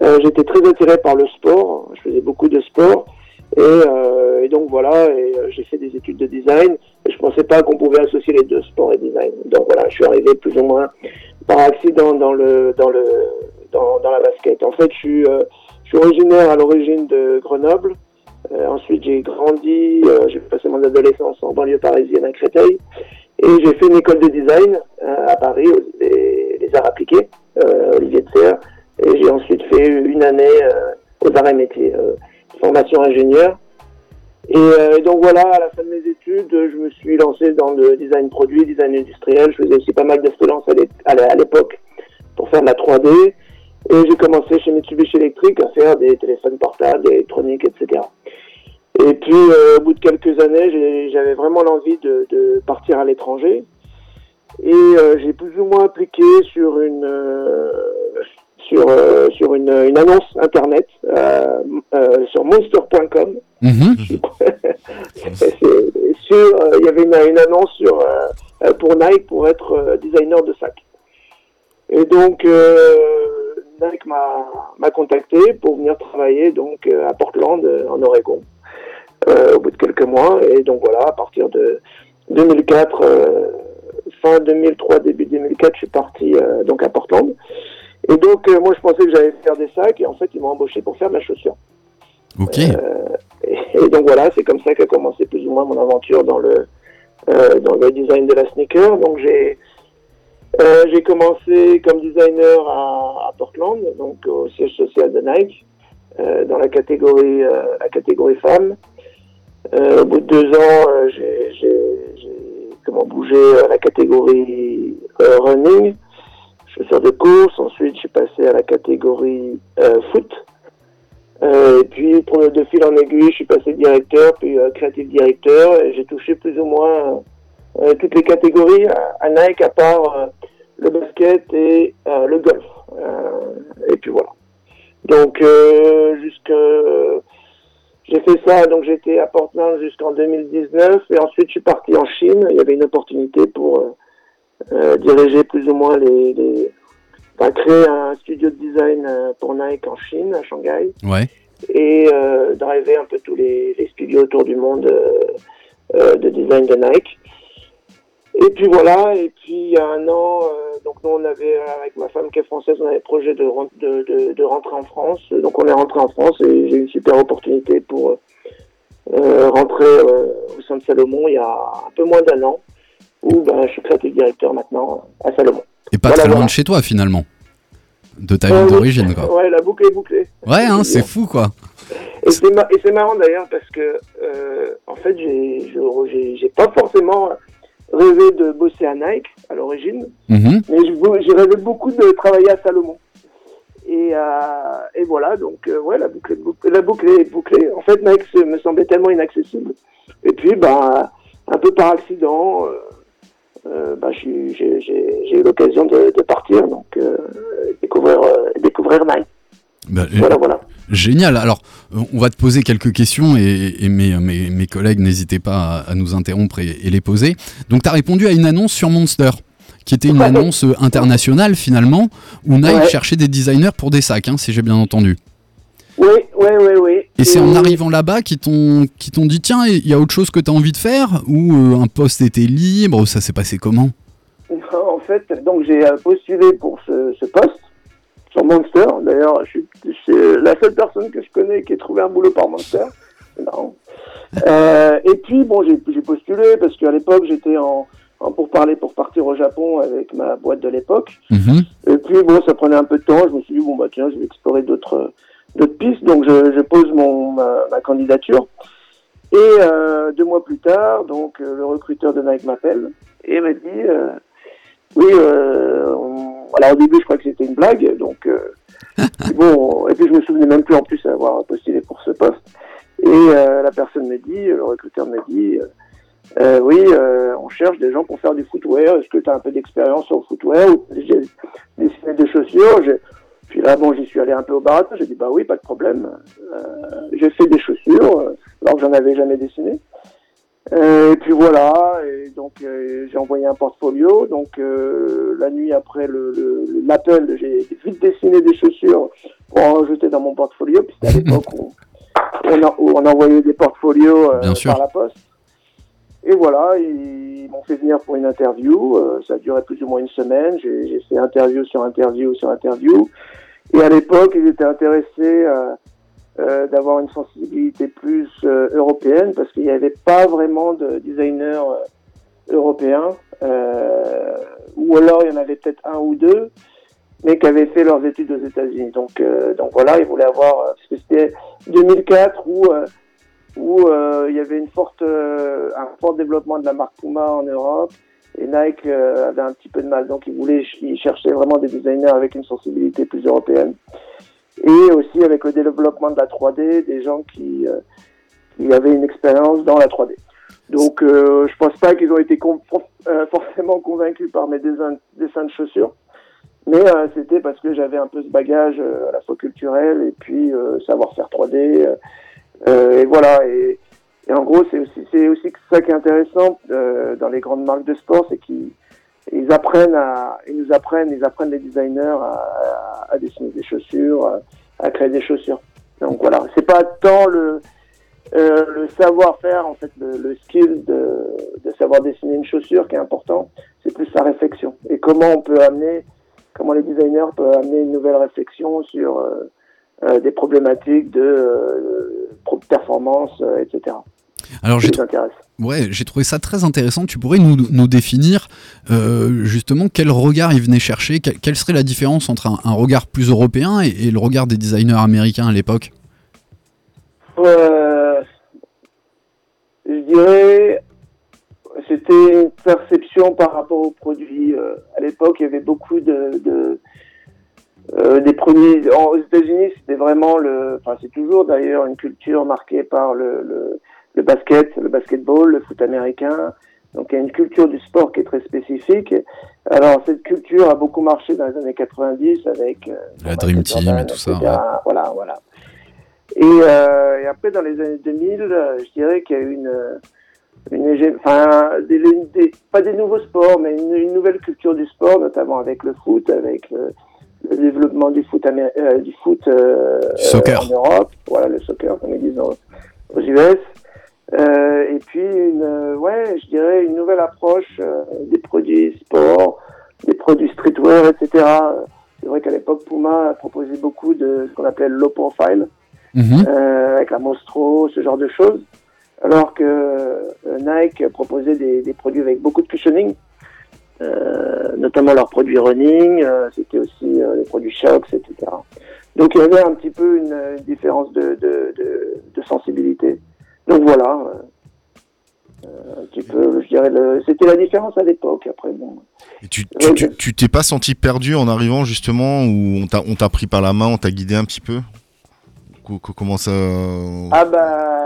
[0.02, 1.92] J'étais très attiré par le sport.
[1.96, 3.06] Je faisais beaucoup de sport.
[3.56, 3.62] Et,
[4.48, 6.78] et donc voilà, et euh, j'ai fait des études de design.
[7.06, 9.32] Et je pensais pas qu'on pouvait associer les deux, sport et design.
[9.46, 10.90] Donc voilà, je suis arrivé plus ou moins
[11.46, 13.04] par accident dans le dans le
[13.74, 14.64] dans, la basket.
[14.64, 15.44] En fait, je suis euh,
[15.84, 17.96] je suis originaire à l'origine de Grenoble.
[18.54, 22.78] Euh, ensuite, j'ai grandi, euh, j'ai passé mon adolescence en banlieue parisienne à Créteil.
[23.44, 25.68] Et j'ai fait une école de design à Paris,
[26.00, 27.30] les, arts appliqués,
[27.98, 28.60] Olivier de Serre.
[29.04, 30.58] Et j'ai ensuite fait une année
[31.24, 31.94] aux arts et métiers,
[32.60, 33.60] formation ingénieur.
[34.50, 37.52] Et, euh, et donc voilà, à la fin de mes études, je me suis lancé
[37.54, 39.52] dans le design produit, design industriel.
[39.52, 40.64] Je faisais aussi pas mal freelance
[41.06, 41.80] à l'époque
[42.36, 43.34] pour faire de la 3D.
[43.90, 48.02] Et j'ai commencé chez Mitsubishi Electric à faire des téléphones portables, électroniques, etc.
[49.00, 53.06] Et puis, euh, au bout de quelques années, j'avais vraiment l'envie de, de partir à
[53.06, 53.64] l'étranger.
[54.64, 57.72] Et euh, j'ai plus ou moins appliqué sur une euh,
[58.70, 61.62] sur euh, sur une, une annonce internet euh,
[62.32, 63.36] sur monster.com.
[65.34, 65.58] C'est-
[66.28, 68.28] sur euh, il y avait une, annonce sur euh,
[68.64, 70.74] euh, pour Nike pour être designer de sac.
[71.90, 74.46] Et donc Nike m'a
[74.78, 78.42] m'a contacté pour venir travailler donc à Portland en Oregon
[79.56, 80.40] au bout de quelques mois.
[80.44, 81.80] Et donc voilà, à partir de
[82.30, 83.48] 2004, euh,
[84.22, 86.34] fin 2003, début 2004, je suis parti
[86.66, 87.34] donc à Portland.
[88.10, 90.50] Et donc moi je pensais que j'allais faire des sacs et en fait ils m'ont
[90.50, 91.56] embauché pour faire la chaussure.
[92.40, 92.60] Ok.
[92.60, 96.40] et, et donc voilà, c'est comme ça qu'a commencé plus ou moins mon aventure dans
[96.40, 96.68] le
[97.30, 98.98] euh, dans le design de la sneaker.
[98.98, 99.58] Donc j'ai
[100.62, 105.66] euh, j'ai commencé comme designer à, Portland, donc au siège social de Nike,
[106.20, 108.76] euh, dans la catégorie euh, la catégorie femmes.
[109.74, 115.96] Euh, au bout de deux ans, euh, j'ai comment bougé à la catégorie euh, running,
[116.68, 117.60] chaussures de course.
[117.60, 120.32] Ensuite, je suis passé à la catégorie euh, foot.
[121.44, 124.72] Euh, et puis, pour le de fil en aiguille, je suis passé directeur, puis euh,
[124.72, 127.24] créatif directeur, et j'ai touché plus ou moins
[127.80, 130.26] euh, toutes les catégories à, à Nike, à part euh,
[130.78, 132.64] le basket et euh, le golf.
[132.98, 134.30] Euh, et puis voilà.
[135.06, 136.52] Donc, euh, jusque
[138.10, 142.06] j'ai fait ça, donc j'étais à Portland jusqu'en 2019, et ensuite je suis parti en
[142.06, 142.48] Chine.
[142.50, 143.96] Il y avait une opportunité pour euh,
[144.72, 146.72] euh, diriger plus ou moins les, les
[147.40, 151.28] enfin, créer un studio de design euh, pour Nike en Chine, à Shanghai Ouais.
[151.74, 155.20] et euh, driver un peu tous les, les studios autour du monde euh,
[155.96, 157.18] euh, de design de Nike.
[158.40, 161.58] Et puis voilà, et puis il y a un an, euh, donc nous on avait,
[161.58, 163.44] euh, avec ma femme qui est française, on avait projet de,
[163.78, 165.22] de, de, de rentrer en France.
[165.32, 168.20] Donc on est rentré en France et j'ai eu une super opportunité pour
[169.10, 170.02] rentrer
[170.58, 172.60] au sein de Salomon il y a un peu moins d'un an,
[173.24, 175.64] où ben, je suis créatif directeur maintenant à Salomon.
[175.92, 176.46] Et pas Voilà, très loin voilà.
[176.46, 177.26] de chez toi finalement.
[178.20, 179.36] De ta ville d'origine, quoi.
[179.36, 180.28] Ouais, la boucle est bouclée.
[180.46, 181.52] Ouais, hein, c'est fou, quoi.
[182.26, 187.30] Et c'est marrant d'ailleurs parce que euh, en fait j'ai pas forcément
[187.94, 190.62] rêvé de bosser à Nike à l'origine, Mhm.
[190.68, 190.78] mais
[191.22, 192.98] j'ai rêvé beaucoup de travailler à Salomon.
[193.88, 194.20] Et, euh,
[194.96, 197.70] et voilà donc euh, ouais la boucle est bouclée, la boucle est bouclée.
[197.78, 199.74] En fait Nike me semblait tellement inaccessible.
[200.26, 201.12] Et puis bah
[201.48, 202.66] un peu par accident.
[203.68, 207.18] Euh, euh, bah, j'ai eu l'occasion de, de partir, donc euh,
[207.82, 209.28] découvrir, euh, découvrir Nike.
[209.90, 210.60] Bah, Voilà, voilà.
[210.90, 211.36] Génial.
[211.38, 211.62] Alors,
[211.96, 215.84] euh, on va te poser quelques questions et, et mes, mes, mes collègues, n'hésitez pas
[215.86, 217.36] à, à nous interrompre et, et les poser.
[217.70, 219.32] Donc, tu as répondu à une annonce sur Monster,
[219.86, 222.08] qui était une annonce euh, internationale finalement,
[222.46, 222.88] où Nike Ouais.
[222.90, 225.18] cherchait des designers pour des sacs, hein, si j'ai bien entendu.
[225.98, 227.02] Oui, oui, oui, oui.
[227.18, 228.86] Et c'est en arrivant là-bas qu'ils t'ont
[229.26, 231.82] dit tiens, il y a autre chose que tu as envie de faire Ou euh,
[231.82, 233.90] un poste était libre Ça s'est passé comment?
[234.50, 237.60] Non, en fait, donc j'ai euh, postulé pour ce, ce poste
[238.32, 238.86] sur Monster.
[239.04, 239.60] D'ailleurs, je
[239.92, 242.86] suis, la seule personne que je connais qui ait trouvé un boulot par Monster.
[243.44, 243.76] Marrant.
[244.46, 247.88] Euh, et puis, bon, j'ai postulé parce qu'à l'époque, j'étais en,
[248.20, 251.18] en pour parler pour partir au Japon avec ma boîte de l'époque.
[251.32, 253.26] Et puis, bon, ça prenait un peu de temps.
[253.30, 255.14] Je me suis dit, bon, bah tiens, je vais explorer d'autres
[255.56, 256.04] d'autres pistes.
[256.04, 258.48] Donc, je, je pose mon, ma, ma candidature.
[259.32, 262.92] Et euh, deux mois plus tard, donc, euh, le recruteur de Nike m'appelle
[263.26, 264.10] et me dit, euh,
[264.96, 267.98] oui, euh, on- alors au début, je crois que c'était une blague.
[267.98, 268.38] Donc, euh,
[269.36, 272.42] bon, et puis je me souvenais même plus en plus avoir postulé pour ce poste.
[273.04, 275.60] Et euh, la personne me dit, le recruteur me dit,
[276.62, 278.96] oui, euh, on cherche des gens pour faire du footwear.
[278.98, 281.22] Est-ce que tu as un peu d'expérience sur le footwear ou j'ai
[281.78, 282.82] dessiné des chaussures?
[282.86, 283.02] J'ai-
[283.50, 284.96] Puis là, bon, j'y suis allé un peu au baratin.
[284.98, 286.10] J'ai dit, bah oui, pas de problème.
[286.54, 289.80] Euh, j'ai fait des chaussures, euh, alors que j'en avais jamais dessiné.
[290.74, 294.28] Euh, et puis voilà, et donc euh, j'ai envoyé un portfolio.
[294.28, 299.10] Donc euh, la nuit après le- le- l'appel, j'ai vite dessiné des chaussures
[299.48, 300.84] pour en rajouter dans mon portfolio.
[300.84, 301.72] Puis c'était à l'époque où
[302.80, 305.16] où on envoyait des portfolios euh, par la poste.
[306.30, 308.98] Et voilà, ils m'ont fait venir pour une interview.
[308.98, 310.60] euh, ça a duré plus ou moins une semaine.
[310.60, 313.10] J'ai fait interview sur interview sur interview.
[313.74, 315.74] Et à l'époque, ils étaient intéressés euh,
[316.40, 321.64] euh, d'avoir une sensibilité plus européenne parce qu'il n'y avait pas vraiment de designers
[322.50, 323.16] européens.
[323.42, 324.36] euh,
[324.76, 326.52] ou alors, il y en avait peut-être un ou deux,
[327.24, 328.92] mais qui avaient fait leurs études aux États-Unis.
[328.92, 329.24] Donc,
[329.58, 330.76] donc voilà, ils voulaient avoir...
[330.76, 331.34] Parce que c'était
[331.68, 332.66] 2004 où...
[333.58, 337.30] où euh, il y avait une forte, euh, un fort développement de la marque Puma
[337.32, 337.92] en Europe
[338.38, 340.08] et Nike euh, avait un petit peu de mal.
[340.08, 343.74] Donc ils voulaient, ils cherchaient vraiment des designers avec une sensibilité plus européenne
[344.64, 347.80] et aussi avec le développement de la 3D, des gens qui, euh,
[348.56, 350.16] qui avaient une expérience dans la 3D.
[350.70, 352.38] Donc euh, je pense pas qu'ils ont été
[353.08, 355.94] euh, forcément convaincus par mes dessins, dessins de chaussures.
[356.66, 356.84] Mais
[357.16, 360.52] c'était parce que j'avais un peu ce bagage à la fois culturel et puis
[360.86, 361.96] savoir-faire 3D.
[362.68, 363.46] Euh, et voilà.
[363.46, 363.80] Et,
[364.28, 367.66] et en gros, c'est aussi, c'est aussi ça qui est intéressant euh, dans les grandes
[367.66, 368.72] marques de sport, c'est qu'ils
[369.32, 373.64] ils apprennent à, ils nous apprennent, ils apprennent les designers à, à, à dessiner des
[373.64, 374.40] chaussures, à,
[374.80, 375.62] à créer des chaussures.
[376.00, 377.62] Donc voilà, c'est pas tant le
[378.36, 382.96] euh, le savoir-faire, en fait, le, le skill de, de savoir dessiner une chaussure qui
[382.96, 383.50] est important,
[383.84, 384.76] c'est plus sa réflexion.
[384.90, 386.06] Et comment on peut amener,
[386.54, 389.50] comment les designers peuvent amener une nouvelle réflexion sur euh,
[390.04, 392.30] euh, des problématiques de euh,
[392.70, 393.96] performance, euh, etc.
[394.62, 394.92] Alors j'ai
[395.60, 397.08] ouais, trouvé ça très intéressant.
[397.08, 398.48] Tu pourrais nous, nous définir
[398.88, 403.08] justement quel regard il venait chercher, quelle, quelle serait la différence entre un, un regard
[403.08, 405.92] plus européen et, et le regard des designers américains à l'époque?
[409.86, 410.84] Je dirais,
[411.88, 414.54] c'était une perception par rapport aux produits.
[414.96, 416.80] À l'époque, il y avait beaucoup de, de
[417.94, 418.36] euh, des
[418.92, 420.80] en- aux États-Unis, c'était vraiment le.
[420.84, 423.80] Enfin, c'est toujours d'ailleurs une culture marquée par le, le,
[424.16, 426.54] le basket, le basketball, le foot américain.
[426.94, 429.14] Donc, il y a une culture du sport qui est très spécifique.
[429.70, 432.96] Alors, cette culture a beaucoup marché dans les années 90 avec euh,
[433.26, 434.32] La Dream Team Jordan, et tout ça.
[434.32, 434.80] ouais.
[434.86, 435.40] Voilà, voilà.
[436.36, 439.54] Et, euh, et après, dans les années 2000, euh, je dirais qu'il y a eu
[439.54, 439.72] une,
[440.72, 442.00] une enfin, des,
[442.34, 445.94] des- pas des nouveaux sports, mais une, une nouvelle culture du sport, notamment avec le
[446.04, 446.94] foot, avec le,
[447.50, 450.62] le développement du foot, euh, du foot euh, soccer.
[450.62, 452.56] en Europe, voilà le soccer comme ils disent aux,
[453.16, 453.58] aux US.
[454.34, 459.60] Euh, et puis, une, euh, ouais, je dirais une nouvelle approche euh, des produits sport,
[460.06, 461.46] des produits streetwear, etc.
[462.20, 465.68] C'est vrai qu'à l'époque, Puma proposait beaucoup de ce qu'on appelait le low profile,
[466.18, 468.60] euh, avec la Monstro, ce genre de choses.
[469.24, 470.28] Alors que
[470.60, 473.16] Nike proposait des, des produits avec beaucoup de cushioning,
[474.78, 478.34] notamment leurs produits running, euh, c'était aussi euh, les produits shocks, etc.
[479.16, 483.20] Donc il y avait un petit peu une, une différence de, de, de, de sensibilité.
[483.68, 488.46] Donc voilà, euh, euh, un petit peu, je dirais, le- c'était la différence à l'époque.
[488.48, 489.00] Après, bon,
[489.42, 493.02] Et tu tu- tu- tu t'es pas senti perdu en arrivant justement ou on t'a
[493.08, 494.80] on t'a pris par la main, on t'a guidé un petit peu?
[495.84, 496.52] Co- co- Comment ça
[497.32, 497.97] ah bah,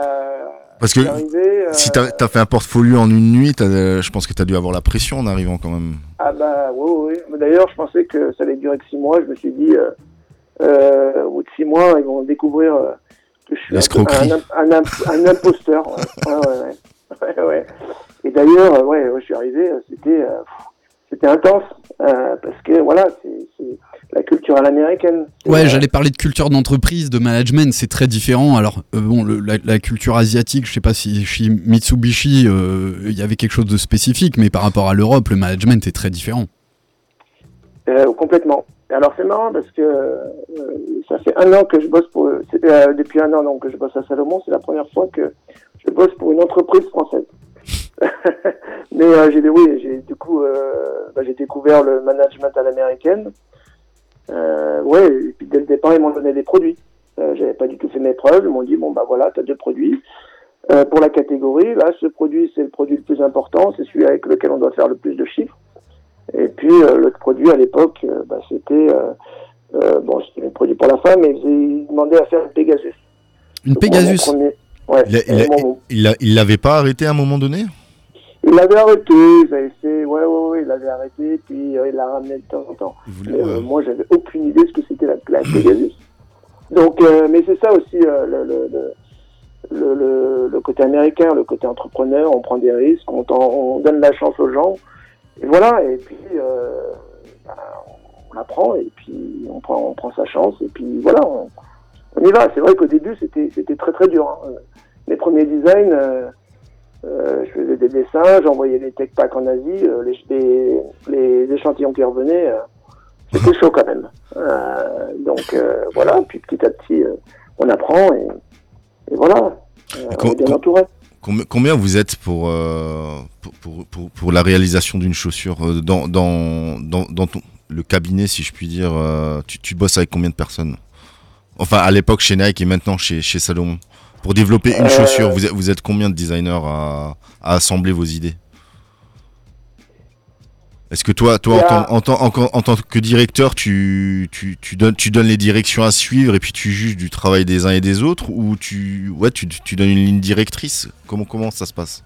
[0.82, 4.10] Parce que arrivé, euh, si t'as as fait un portfolio en une nuit, euh, je
[4.10, 5.94] pense que t'as dû avoir la pression en arrivant quand même.
[6.18, 7.38] Ah bah oui, oui.
[7.40, 9.22] D'ailleurs, je pensais que ça allait durer que six mois.
[9.22, 9.92] Je me suis dit, euh,
[10.62, 12.92] euh, au bout de six mois, ils vont découvrir euh,
[13.48, 14.32] que je suis un, L'escroquerie.
[14.32, 15.86] un, un, un, un imposteur.
[16.26, 17.36] Ouais, ouais, ouais.
[17.38, 17.68] Ouais, ouais.
[18.24, 20.26] Et d'ailleurs, ouais, je suis arrivé, c'était,
[21.28, 21.64] intense
[22.00, 23.48] parce que voilà, c'est
[24.14, 25.26] la culture à l'américaine.
[25.46, 28.58] Ouais, j'allais parler de culture d'entreprise, de management, c'est très différent.
[28.58, 32.94] Alors, euh, bon, le- la, la culture asiatique, je sais pas si chez Mitsubishi, euh,
[33.06, 35.92] il y avait quelque chose de spécifique, mais par rapport à l'Europe, le management est
[35.96, 36.46] très différent.
[37.90, 38.66] Euh, complètement.
[38.94, 40.18] Alors c'est marrant parce que euh,
[41.08, 42.44] ça fait un an que je bosse pour euh,
[42.94, 45.34] depuis un an donc que je bosse à Salomon, c'est la première fois que
[45.86, 47.24] je bosse pour une entreprise française.
[48.92, 50.54] Mais euh, j'ai oui, du coup euh,
[51.16, 53.32] bah, j'ai découvert le management à l'américaine.
[54.30, 56.78] Euh, ouais, et puis dès le départ ils m'ont donné des produits.
[57.20, 59.44] Euh, J'avais pas du tout fait mes preuves, ils m'ont dit bon bah voilà, t'as
[59.44, 60.02] deux produits.
[60.72, 64.06] Euh, pour la catégorie, là, ce produit, c'est le produit le plus important, c'est celui
[64.06, 65.58] avec lequel on doit faire le plus de chiffres.
[66.38, 69.12] Et puis euh, l'autre produit à l'époque, euh, bah, c'était euh,
[69.76, 72.94] euh, bon, c'était un produit pour la femme, et ils demandaient à faire une Pegasus.
[73.66, 74.56] Une Donc, moi, mon Pegasus premier-
[74.88, 75.04] ouais,
[75.90, 77.64] il l'avait pas arrêté à un moment donné?
[78.52, 81.96] Il l'avait arrêté, ils avaient fait, ouais, ouais, ouais, il l'avait arrêté, puis euh, il
[81.96, 82.96] l'a ramené de temps en temps.
[83.30, 85.94] Mais, euh, moi, j'avais aucune idée de ce que c'était la, la Pegasus.
[86.70, 88.94] Donc, euh, mais c'est ça aussi euh, le, le, le,
[89.72, 92.36] le, le- le côté américain, le côté entrepreneur.
[92.36, 94.76] On prend des risques, on, donne la chance aux gens,
[95.42, 95.82] et voilà.
[95.84, 96.18] Et puis,
[97.46, 97.54] ben,
[98.34, 101.48] on apprend, et puis on prend, on prend sa chance, et puis voilà, on,
[102.18, 102.48] on y va.
[102.54, 104.28] C'est vrai qu'au début, c'était très très dur.
[104.46, 104.50] hein.
[105.08, 106.32] Mes premiers designs.
[107.04, 111.54] Euh, je faisais des dessins, j'envoyais les tech packs en Asie, euh, les, les, les
[111.54, 112.60] échantillons qui revenaient, euh,
[113.34, 114.08] c'était chaud quand même.
[115.26, 115.56] Donc
[115.94, 117.04] voilà, puis petit à petit,
[117.58, 118.28] on apprend et,
[119.12, 119.58] et voilà,
[120.24, 120.84] on est bien entouré.
[121.22, 122.52] Combi- Combien vous êtes pour,
[123.42, 128.28] pour, pour, pour, pour la réalisation d'une chaussure dans, dans, dans, dans ton, le cabinet,
[128.28, 128.92] si je puis dire
[129.48, 130.76] tu, tu bosses avec combien de personnes?
[131.58, 133.78] Enfin, à l'époque chez Nike et maintenant chez, chez Salomon.
[134.24, 137.92] Pour développer une Euh, chaussure, vous êtes, vous êtes combien de designers à, à assembler
[137.92, 138.36] vos idées?
[140.92, 143.56] Est-ce que toi, toi en, a- tant, en, tant, en, tant- en tant que directeur,
[143.56, 147.10] tu, tu, tu, donnes, tu donnes les directions à suivre et puis tu juges du
[147.10, 150.90] travail des uns et des autres Ou tu, ouais, tu, tu donnes une ligne directrice?
[151.08, 152.04] Comment, comment ça se passe?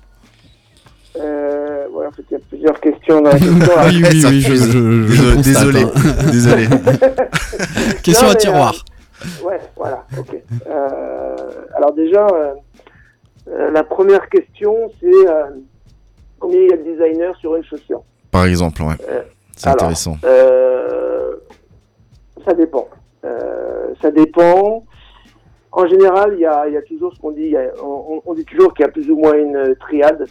[1.20, 3.74] Euh, ouais, en fait, il y a plusieurs questions dans la question.
[3.88, 5.86] Oui, oui, je, je Désolé,
[6.32, 6.82] désolé, hein.
[8.04, 8.86] Question Non, à tiroir.
[9.44, 10.36] Ouais, voilà, ok.
[10.68, 11.36] Euh,
[11.76, 12.54] alors déjà, euh,
[13.50, 15.46] euh, la première question, c'est euh,
[16.40, 18.04] combien il y a de designers sur une chaussure?
[18.32, 18.96] Par exemple, ouais.
[19.56, 20.18] C'est intéressant.
[22.46, 22.88] ça dépend.
[24.02, 24.84] Ça dépend.
[25.72, 27.44] En général, il y a, il y a toujours ce qu'on dit.
[27.44, 30.26] il y a- on, on dit toujours qu'il y a plus ou moins une triade.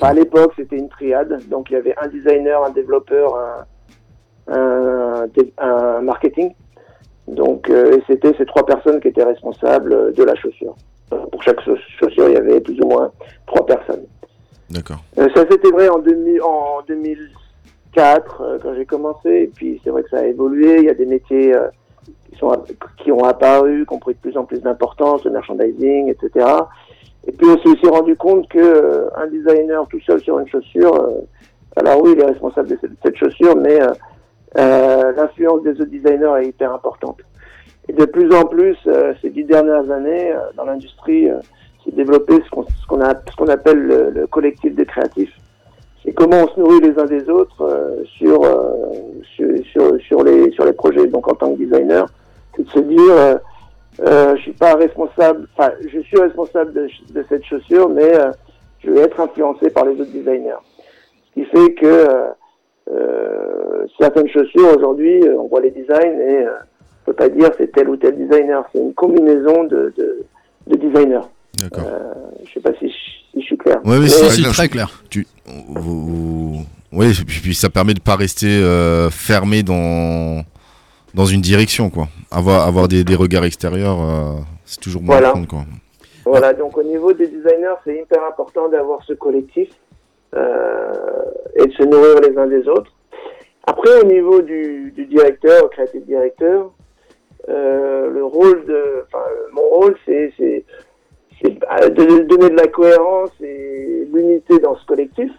[0.00, 1.40] À l'époque, c'était une triade.
[1.48, 3.36] Donc, il y avait un designer, un développeur,
[4.48, 6.52] un, un, dé- un marketing.
[7.28, 10.74] Donc, euh, et c'était ces trois personnes qui étaient responsables de la chaussure.
[11.12, 13.10] Euh, Pour chaque chauss- chaussure, il y avait plus ou moins
[13.46, 14.04] trois personnes.
[14.70, 14.98] D'accord.
[15.18, 19.28] Euh, ça c'était vrai en, 2000, en 2004 euh, quand j'ai commencé.
[19.30, 20.78] Et puis c'est vrai que ça a évolué.
[20.78, 21.68] Il y a des métiers euh,
[22.30, 22.52] qui, sont,
[22.98, 26.46] qui ont apparu, qui ont pris de plus en plus d'importance, le merchandising, etc.
[27.26, 30.48] Et puis on s'est aussi rendu compte que euh, un designer tout seul sur une
[30.48, 31.20] chaussure, euh,
[31.76, 33.78] alors oui, il est responsable de cette, cette chaussure, mais
[34.58, 37.18] euh, l'influence des autres designers est hyper importante.
[37.88, 41.38] Et de plus en plus, euh, ces dix dernières années, euh, dans l'industrie, euh,
[41.84, 45.34] s'est développé ce qu'on ce qu'on appelle le, le collectif de créatifs.
[46.04, 48.40] C'est comment on se nourrit les uns des autres euh, sur,
[49.34, 51.06] sur, sur, sur les, sur les projets.
[51.06, 52.06] Donc en tant que designer,
[52.54, 53.40] c'est de se dire,
[54.36, 58.12] je suis pas responsable, enfin, je suis responsable de, de cette chaussure, mais
[58.78, 60.62] je vais être influencé par les autres designers.
[61.28, 62.06] Ce qui fait que
[64.00, 66.50] certaines chaussures aujourd'hui, euh, on voit les designs et euh,
[67.02, 68.64] on peut pas dire c'est tel ou tel designer.
[68.72, 70.24] C'est une combinaison de, de,
[70.66, 71.26] de designers.
[71.60, 71.84] D'accord.
[71.86, 72.14] Euh,
[72.46, 73.80] je sais pas si je, si je suis clair.
[73.84, 75.02] Ouais, Mais- c'est très clair.
[75.10, 80.42] Tu, vous, et puis, ça permet de pas rester euh, fermé dans
[81.14, 82.08] dans une direction, quoi.
[82.30, 85.28] Avoir avoir des, des regards extérieurs, euh, c'est toujours bon Voilà.
[85.28, 85.64] à prendre, quoi.
[86.24, 89.74] Voilà, donc au niveau des designers, c'est hyper important d'avoir ce collectif euh,
[91.54, 92.92] et de se nourrir les uns des autres.
[93.66, 96.72] Après, au niveau du, du directeur, créatif directeur,
[97.48, 100.32] euh, le rôle de, enfin, mon rôle, c'est,
[101.60, 105.30] bah, de donner de la cohérence et l'unité dans ce collectif,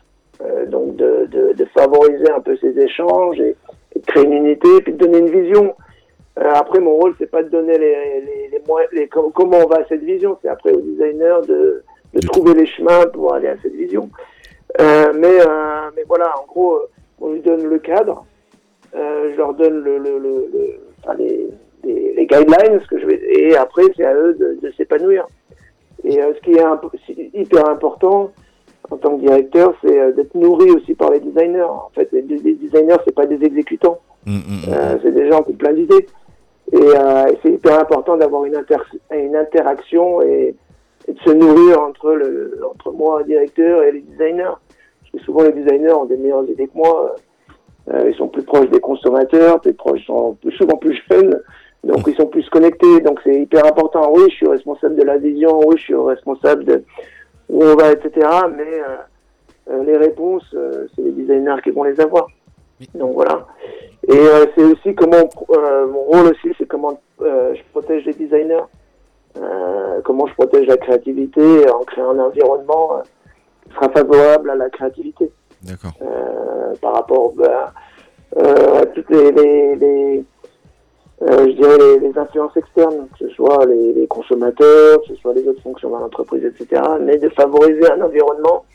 [0.42, 3.56] euh, donc de, de, de favoriser un peu ces échanges et,
[3.96, 5.76] et de créer une unité, et puis de donner une vision.
[6.40, 9.58] Euh, après, mon rôle, c'est pas de donner les, les, les, moyens- les- com- comment
[9.66, 11.84] on va à cette vision, c'est après au designer de,
[12.14, 14.10] de trouver les chemins pour aller à cette vision.
[14.80, 16.88] Euh, mais, euh, mais voilà, en gros, euh,
[17.20, 18.26] on lui donne le cadre,
[18.96, 21.48] euh, je leur donne le, le, le, le- enfin, les,
[21.84, 25.26] les, les guidelines, ce que je vais, et après, c'est à eux de, de s'épanouir.
[26.04, 26.94] Et euh, ce qui est imp-
[27.34, 28.32] hyper important
[28.92, 31.62] en tant que directeur, c'est euh, d'être nourri aussi par les designers.
[31.64, 34.00] En fait, les, les designers, c'est pas des exécutants.
[34.26, 34.74] Mm, mm, mm.
[34.74, 36.08] Euh, c'est des gens qui ont plein d'idées.
[36.72, 38.78] Et, euh, c'est hyper important d'avoir une, inter
[39.12, 40.56] une interaction et,
[41.10, 44.44] et de se nourrir entre, le, entre moi, directeur, et les designers.
[45.02, 47.16] Parce que souvent, les designers ont des meilleures idées que moi.
[47.92, 51.42] Euh, ils sont plus proches des consommateurs, plus proches, sont plus, souvent plus jeunes.
[51.84, 53.02] Donc, ils sont plus connectés.
[53.02, 54.12] Donc, c'est hyper important.
[54.14, 55.60] Oui, je suis responsable de la vision.
[55.66, 56.84] Oui, je suis responsable de
[57.50, 58.28] où on va, etc.
[58.56, 62.28] Mais euh, euh, les réponses, euh, c'est les designers qui vont les avoir.
[62.94, 63.48] Donc, voilà.
[64.08, 65.30] Et c'est aussi comment
[65.92, 68.64] mon rôle aussi, c'est comment je protège les designers,
[69.38, 73.02] euh, comment je protège la créativité en créant un environnement euh,
[73.66, 75.92] qui sera favorable à la créativité D'accord.
[76.02, 77.72] euh, par rapport ben,
[78.38, 80.26] euh, à toutes les, les, les,
[81.22, 85.48] je dirais les, les influences externes, que ce soit les, consommateurs, que ce soit les
[85.48, 86.82] autres fonctions dans l'entreprise, etc.
[87.02, 88.66] Mais de favoriser un environnement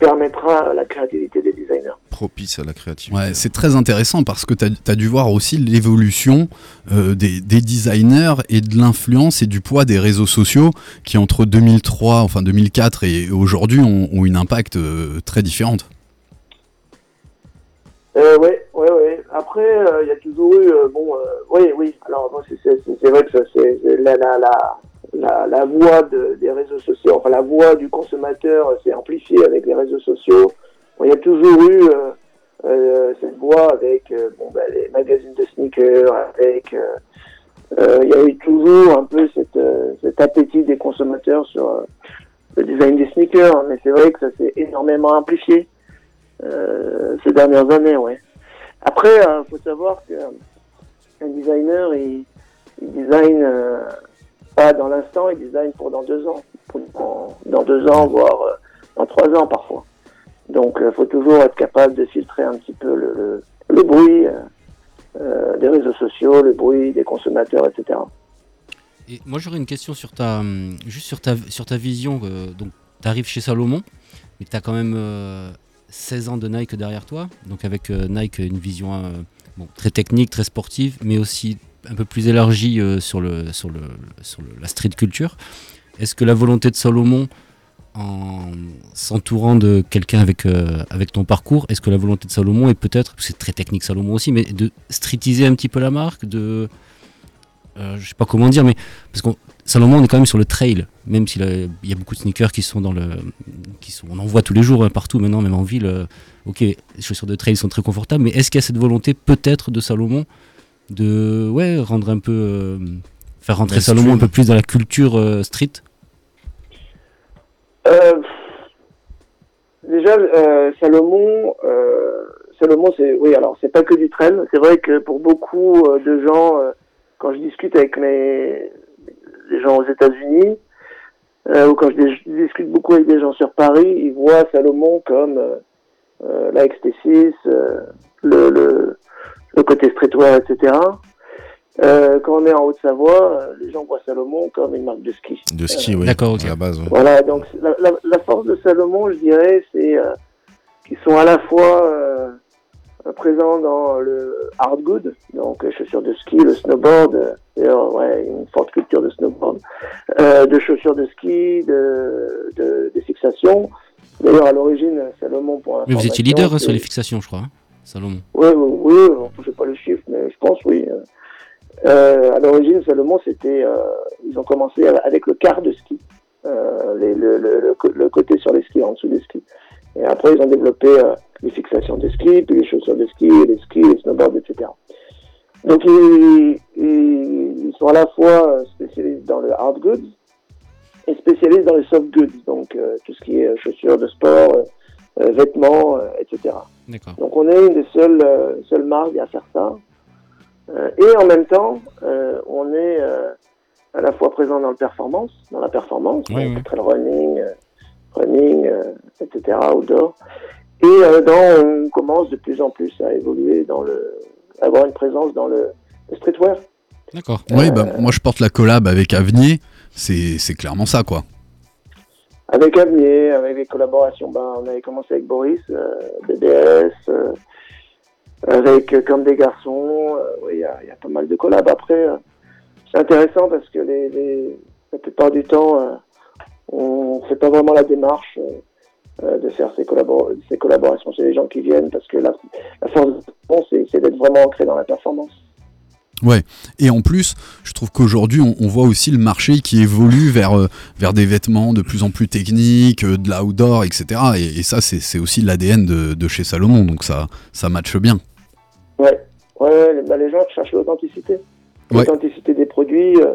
[0.00, 1.92] permettra la créativité des designers.
[2.10, 3.16] Propice à la créativité.
[3.16, 6.48] Ouais, c'est très intéressant parce que tu as, dû voir aussi l'évolution
[6.90, 10.70] euh, des, des designers et de l'influence et du poids des réseaux sociaux
[11.04, 15.86] qui entre 2003, enfin 2004 et aujourd'hui ont, ont une impact euh, très différente.
[18.16, 19.22] Euh, ouais, ouais, ouais.
[19.32, 21.18] Après, euh, il y a toujours eu, euh, bon, euh,
[21.50, 21.94] oui, oui.
[22.06, 24.78] Alors, bon, c'est- vrai que ça, c'est c'est la, la, la,
[25.24, 29.62] la, la voix de- des réseaux sociaux, enfin la voix du consommateur s'est amplifiée avec
[29.66, 30.46] les réseaux sociaux.
[31.02, 32.10] Il y a toujours eu euh,
[32.64, 38.14] euh, cette voix avec euh, bon, bah, les magazines de sneakers, avec euh, il y
[38.14, 39.58] a eu toujours un peu cette,
[40.02, 41.84] cet appétit des consommateurs sur
[42.56, 45.68] le design des sneakers, mais c'est vrai que ça s'est énormément amplifié
[47.22, 48.18] ces dernières années, ouais.
[48.82, 50.14] Après, il faut savoir que
[51.22, 52.24] un designer, il,
[52.82, 53.82] il design euh,
[54.72, 58.52] dans l'instant, il design pour dans deux ans, pour dans, dans deux ans, voire euh,
[58.96, 59.84] dans trois ans parfois.
[60.48, 64.32] Donc, il faut toujours être capable de filtrer un petit peu le, le, bruit euh,
[65.20, 67.98] euh, des réseaux sociaux, le bruit des consommateurs, etc.
[69.08, 70.40] Et moi j'aurais une question sur ta,
[70.86, 72.20] juste sur ta, sur ta vision.
[72.24, 72.68] euh, donc
[73.02, 73.82] tu arrives chez Salomon,
[74.38, 75.50] mais tu as quand même euh,
[75.88, 77.28] 16 ans de Nike derrière toi.
[77.46, 79.08] Donc avec euh, Nike, une vision euh,
[79.74, 83.80] très technique, très sportive, mais aussi un peu plus élargie euh, sur, le, sur, le,
[84.22, 85.36] sur la street culture.
[85.98, 87.28] Est-ce que la volonté de Salomon,
[87.94, 88.52] en
[88.94, 92.74] s'entourant de quelqu'un avec, euh, avec ton parcours, est-ce que la volonté de Salomon est
[92.74, 96.24] peut-être, que c'est très technique Salomon aussi, mais de streetiser un petit peu la marque,
[96.24, 96.68] de
[97.78, 98.74] euh, je sais pas comment dire, mais
[99.12, 101.42] parce qu'on Salomon on est quand même sur le trail, même s'il
[101.82, 103.08] y a beaucoup de sneakers qui sont dans le,
[103.80, 105.86] qui sont, on en voit tous les jours hein, partout maintenant, même en ville.
[105.86, 106.06] euh,
[106.46, 109.14] ok, les chaussures de trail sont très confortables, mais est-ce qu'il y a cette volonté
[109.14, 110.26] peut-être de Salomon
[110.90, 112.78] de, ouais, rendre un peu, euh,
[113.40, 113.98] faire rentrer Mainstream.
[113.98, 115.72] Salomon un peu plus dans la culture euh, street
[117.86, 118.20] Euh,
[119.82, 122.24] déjà, euh, Salomon, euh,
[122.60, 124.34] Salomon, c'est oui, alors c'est pas que du trail.
[124.52, 126.72] C'est vrai que pour beaucoup euh, de gens, euh,
[127.18, 128.70] quand je discute avec mes
[129.50, 130.56] les gens aux États-Unis
[131.48, 134.44] euh, ou quand je, dis- je discute beaucoup avec des gens sur Paris, ils voient
[134.52, 135.56] Salomon comme euh,
[136.22, 137.80] euh, la XT6, euh,
[138.22, 138.98] le, le
[139.56, 140.72] le côté streetwear, etc.
[141.82, 145.12] Euh, quand on est en Haute-Savoie, euh, les gens voient Salomon comme une marque de
[145.12, 145.40] ski.
[145.54, 146.04] De ski, oui.
[146.06, 146.44] D'accord, ok.
[146.44, 146.78] À la base.
[146.78, 146.86] ouais.
[146.90, 150.12] Voilà, donc la, la, la force de Salomon, je dirais, c'est euh,
[150.86, 152.32] qu'ils sont à la fois euh,
[153.16, 158.26] présents dans le hard good, donc les chaussures de ski, le snowboard, euh, d'ailleurs, ouais,
[158.28, 159.58] une forte culture de snowboard,
[160.20, 163.70] euh, de chaussures de ski, de, de, de fixation.
[164.20, 167.38] D'ailleurs, à l'origine, Salomon, pour Mais vous étiez leader hein, sur les fixations, je crois,
[167.38, 167.48] hein,
[167.84, 168.18] Salomon.
[168.34, 170.86] oui, oui, on ne sait pas le chiffre, mais je pense oui.
[171.86, 173.76] Euh, à l'origine, Salomon, c'était, euh,
[174.28, 175.98] ils ont commencé avec le quart de ski.
[176.46, 179.42] euh, le, le- le le côté sur les skis, en dessous des skis.
[179.96, 183.28] Et après, ils ont développé euh, les fixations de ski, puis les chaussures de ski,
[183.46, 184.70] les skis, les snowboards, etc.
[185.64, 190.06] Donc, ils, ils- sont à la fois spécialistes dans le hard goods
[191.06, 192.76] et spécialistes dans les soft goods, donc
[193.06, 194.64] tout ce qui est chaussures de sport,
[195.18, 196.54] vêtements, etc.
[197.18, 199.72] Donc on est une des seules, euh, seules marques à faire ça.
[200.70, 203.30] Euh, et en même temps, euh, on est euh,
[203.94, 206.62] à la fois présent dans le performance, dans la performance, Oui, donc oui.
[206.62, 207.50] trail running, euh,
[208.14, 210.14] running, euh, etc., outdoor.
[210.82, 214.16] Et euh, dans, on commence de plus en plus à évoluer dans le,
[214.62, 215.70] à avoir une présence dans le,
[216.10, 216.56] le streetwear.
[217.12, 217.42] D'accord.
[217.50, 219.58] Oui, bah, moi je porte la collab avec Avenir,
[219.90, 221.24] c'est c'est clairement ça quoi.
[222.52, 225.94] Avec Avenir, avec les collaborations, ben, on avait commencé avec Boris, euh,
[226.26, 227.32] BBS, euh,
[228.46, 230.16] avec euh, Comme des garçons,
[230.50, 231.68] il y, a- y a pas mal de collabs.
[231.68, 232.06] Après,
[232.90, 234.58] c'est intéressant parce que les, les-
[234.92, 236.00] la plupart du temps,
[236.72, 238.36] on fait pas vraiment la démarche
[239.22, 241.12] de faire ces, collabor- ces collaborations.
[241.12, 242.32] C'est les gens qui viennent parce que la,
[242.82, 245.30] la force de c'est d'être vraiment ancré dans la performance.
[246.22, 246.42] Ouais.
[246.78, 250.58] Et en plus, je trouve qu'aujourd'hui, on, on voit aussi le marché qui évolue vers,
[250.58, 250.68] euh,
[250.98, 254.20] vers des vêtements de plus en plus techniques, euh, de l'outdoor, etc.
[254.36, 258.18] Et, et ça, c'est aussi l'ADN de, de chez Salomon, donc ça, ça matche bien.
[258.98, 259.18] Ouais,
[259.60, 261.34] ouais, bah, les gens cherchent l'authenticité.
[261.90, 261.98] Ouais.
[262.04, 263.34] L'authenticité des produits, euh,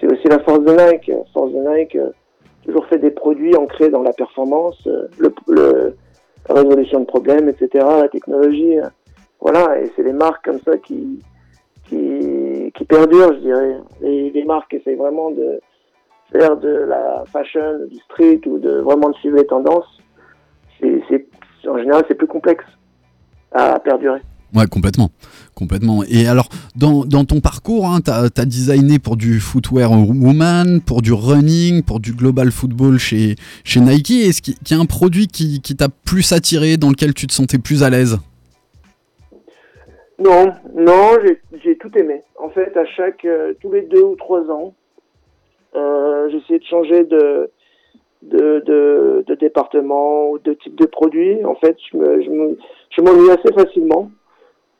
[0.00, 1.08] c'est aussi la force de Nike.
[1.08, 1.98] La force de Nike,
[2.64, 4.76] toujours fait des produits ancrés dans la performance,
[5.18, 5.96] le, le-
[6.48, 8.78] la résolution de problèmes, etc., la technologie.
[8.78, 8.88] euh,
[9.40, 11.18] voilà, et c'est les marques comme ça qui,
[11.88, 13.76] qui, qui perdurent, je dirais.
[14.00, 15.60] Les, marques essayent vraiment de
[16.32, 20.00] faire de la fashion, du street ou de vraiment de suivre les tendances.
[20.80, 21.26] C'est,
[21.68, 22.64] en général, c'est plus complexe
[23.52, 24.20] à perdurer.
[24.54, 25.10] Ouais, complètement.
[25.54, 26.04] Complètement.
[26.04, 31.12] Et alors, dans, ton parcours, hein, tu as, designé pour du footwear woman, pour du
[31.12, 33.34] running, pour du global football chez,
[33.64, 34.10] chez Nike.
[34.10, 37.58] Est-ce qu'il y a un produit qui t'a plus attiré, dans lequel tu te sentais
[37.58, 38.18] plus à l'aise?
[40.18, 41.18] Non, non,
[41.62, 42.22] j'ai- tout aimé.
[42.38, 44.74] En fait, à chaque, euh, tous les deux ou trois ans,
[45.74, 47.50] euh, j'essayais de changer de,
[48.22, 48.62] de,
[49.26, 51.44] de, département ou de type de produit.
[51.44, 52.58] En fait, je me, je me,
[52.90, 54.10] je m'ennuie assez facilement.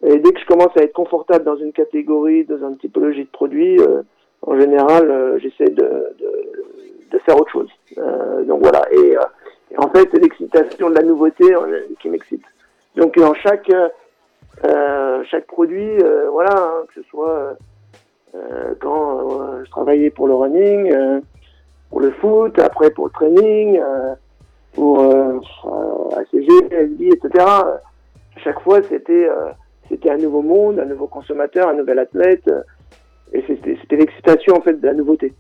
[0.02, 3.30] Et dès que je commence à être confortable dans une catégorie, dans une typologie de
[3.30, 4.02] produit, euh,
[4.40, 5.82] en général, j'essaie de,
[6.18, 6.32] de,
[7.10, 7.68] de faire autre chose.
[8.46, 8.82] Donc voilà.
[8.92, 9.16] Et,
[9.76, 11.44] en fait, c'est l'excitation de la nouveauté
[12.00, 12.44] qui m'excite.
[12.96, 13.70] Donc dans chaque
[15.30, 17.54] chaque produit, euh, voilà, hein, que ce soit euh,
[18.34, 21.20] euh, quand euh, je travaillais pour le running, euh,
[21.90, 24.14] pour le foot, après pour le training, euh,
[24.74, 27.44] pour euh, euh, ACG, SB, etc.
[28.44, 29.50] Chaque fois, c'était euh,
[29.88, 32.62] c'était un nouveau monde, un nouveau consommateur, un nouvel athlète, euh,
[33.32, 35.32] et c'était l'excitation en fait de la nouveauté.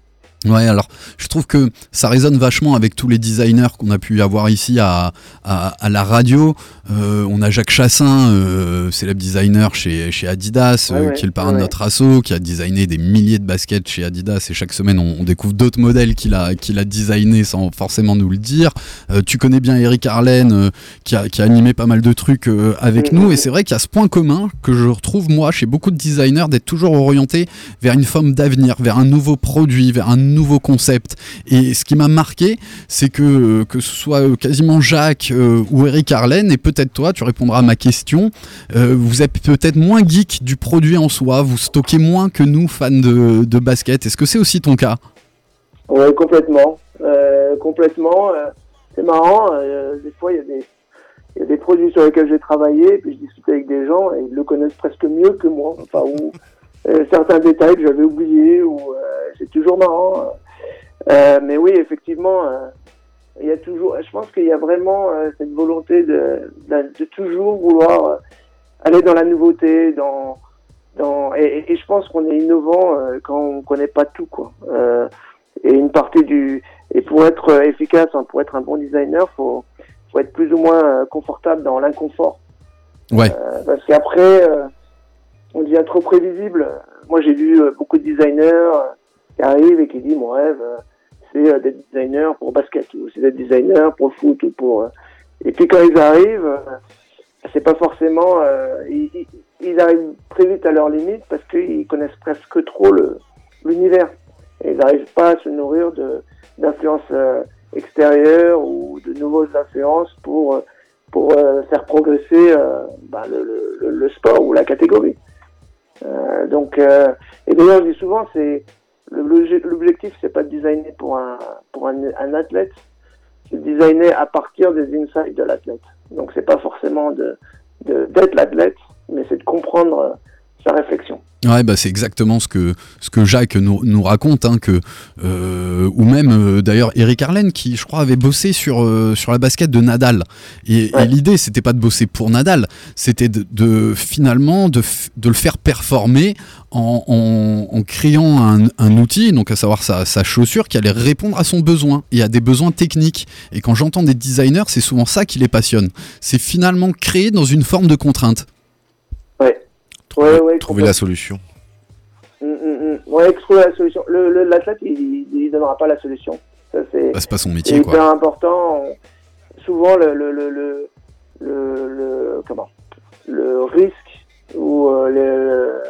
[0.46, 0.88] Ouais, alors
[1.18, 4.78] je trouve que ça résonne vachement avec tous les designers qu'on a pu avoir ici
[4.78, 5.12] à,
[5.44, 6.54] à, à la radio.
[6.90, 11.26] Euh, on a Jacques Chassin, euh, célèbre designer chez, chez Adidas, Ouais, euh, qui est
[11.26, 14.46] le parrain de notre asso, qui a designé des milliers de baskets chez Adidas.
[14.50, 18.14] Et chaque semaine, on, on découvre d'autres modèles qu'il a, qu'il a designé sans forcément
[18.14, 18.70] nous le dire.
[19.26, 20.70] Tu connais bien Eric Arlen,
[21.04, 22.48] qui, a, qui a animé pas mal de trucs
[22.80, 23.32] avec nous.
[23.32, 25.90] Et c'est vrai qu'il y a ce point commun que je retrouve, moi, chez beaucoup
[25.90, 27.48] de designers, d'être toujours orienté
[27.82, 31.16] vers une forme d'avenir, vers un nouveau produit, vers un nouveau concept.
[31.46, 35.86] Et ce qui m'a marqué, c'est que que ce soit euh, quasiment Jacques euh, ou
[35.86, 38.30] Eric Arlen, et peut-être toi, tu répondras à ma question,
[38.76, 42.68] euh, vous êtes peut-être moins geek du produit en soi, vous stockez moins que nous,
[42.68, 44.06] fans de, de basket.
[44.06, 44.96] Est-ce que c'est aussi ton cas?
[45.88, 46.78] Ouais, complètement.
[47.60, 48.30] Complètement.
[48.94, 49.46] c'est marrant.
[50.04, 53.48] des fois, il y, a des- des produits sur lesquels j'ai travaillé, puis je discute
[53.48, 55.74] avec des gens et ils le connaissent presque mieux que moi.
[55.82, 56.32] Enfin, ou
[57.10, 58.78] certains détails que j'avais oubliés, ou
[59.38, 60.32] c'est toujours marrant.
[61.10, 62.68] Euh, mais oui, effectivement, euh,
[63.40, 63.96] il y a toujours.
[64.02, 68.18] Je pense qu'il y a vraiment euh, cette volonté de, de, de toujours vouloir
[68.84, 70.38] aller dans la nouveauté, dans
[70.96, 74.52] dans et, je pense qu'on est innovant quand on connaît pas tout quoi.
[75.64, 76.62] Et une partie du
[76.94, 79.64] et pour être efficace, hein, pour être un bon designer, faut
[80.12, 82.38] faut être plus ou moins confortable dans l'inconfort.
[83.12, 83.30] Ouais.
[83.30, 84.64] Euh, parce qu'après, euh,
[85.54, 86.68] on devient trop prévisible.
[87.08, 88.70] Moi, j'ai vu euh, beaucoup de designers
[89.36, 90.76] qui arrivent et qui disent mon rêve, euh,
[91.32, 94.82] c'est euh, d'être designer pour basket ou c'est d'être designer pour foot ou pour.
[94.82, 94.88] euh,
[95.44, 96.58] Et puis quand ils arrivent,
[97.52, 98.42] c'est pas forcément.
[98.88, 99.10] ils,
[99.60, 103.18] ils- arrivent très vite à leurs limites parce qu'ils connaissent presque trop le
[103.64, 104.08] l'univers.
[104.64, 105.92] Ils n'arrivent pas à se nourrir
[106.58, 107.10] d'influences
[107.74, 110.62] extérieures ou de nouvelles influences pour
[111.12, 113.42] pour euh, faire progresser euh, bah, le,
[113.80, 115.16] le- le- sport ou la catégorie.
[116.04, 118.64] Euh, donc, et d'ailleurs, je dis souvent, c'est
[119.10, 121.38] l'objectif, c'est pas de designer pour un
[121.72, 122.72] pour un, un athlète,
[123.50, 125.80] c'est designé à partir des insights de l'athlète.
[126.10, 127.38] Donc c'est pas forcément de
[127.84, 128.76] de- d'être l'athlète,
[129.08, 130.18] mais c'est de comprendre
[130.72, 131.20] réflexion.
[131.44, 134.80] Ouais, bah c'est exactement ce que, ce que Jacques nous, nous raconte, hein, que,
[135.22, 139.32] euh, ou même euh, d'ailleurs Eric Arlen qui, je crois, avait bossé sur, euh, sur
[139.32, 140.24] la basket de Nadal.
[140.66, 144.82] Et, et l'idée, c'était pas de bosser pour Nadal, c'était de, de, finalement de,
[145.18, 146.34] de le faire performer
[146.70, 150.90] en, en, en créant un, un outil, donc à savoir sa, sa chaussure, qui allait
[150.90, 153.28] répondre à son besoin et à des besoins techniques.
[153.52, 155.90] Et quand j'entends des designers, c'est souvent ça qui les passionne.
[156.20, 158.46] C'est finalement créer dans une forme de contrainte.
[159.38, 159.54] Ouais.
[160.16, 161.38] Trouver, Ouais, ouais, trouver la solution.
[162.40, 163.12] Mm, mm, mm.
[163.12, 164.02] Ouais, trouver la solution.
[164.06, 166.38] Le- le- L'athlète, il, il donnera pas la solution.
[166.72, 168.10] Ça, c'est Bah, c'est pas son c'est métier, hyper quoi.
[168.10, 168.84] important.
[169.64, 170.88] Souvent, le, le, le, le,
[171.40, 172.68] le, le- comment?
[173.28, 173.94] Le risque
[174.54, 175.82] ou euh, le, le-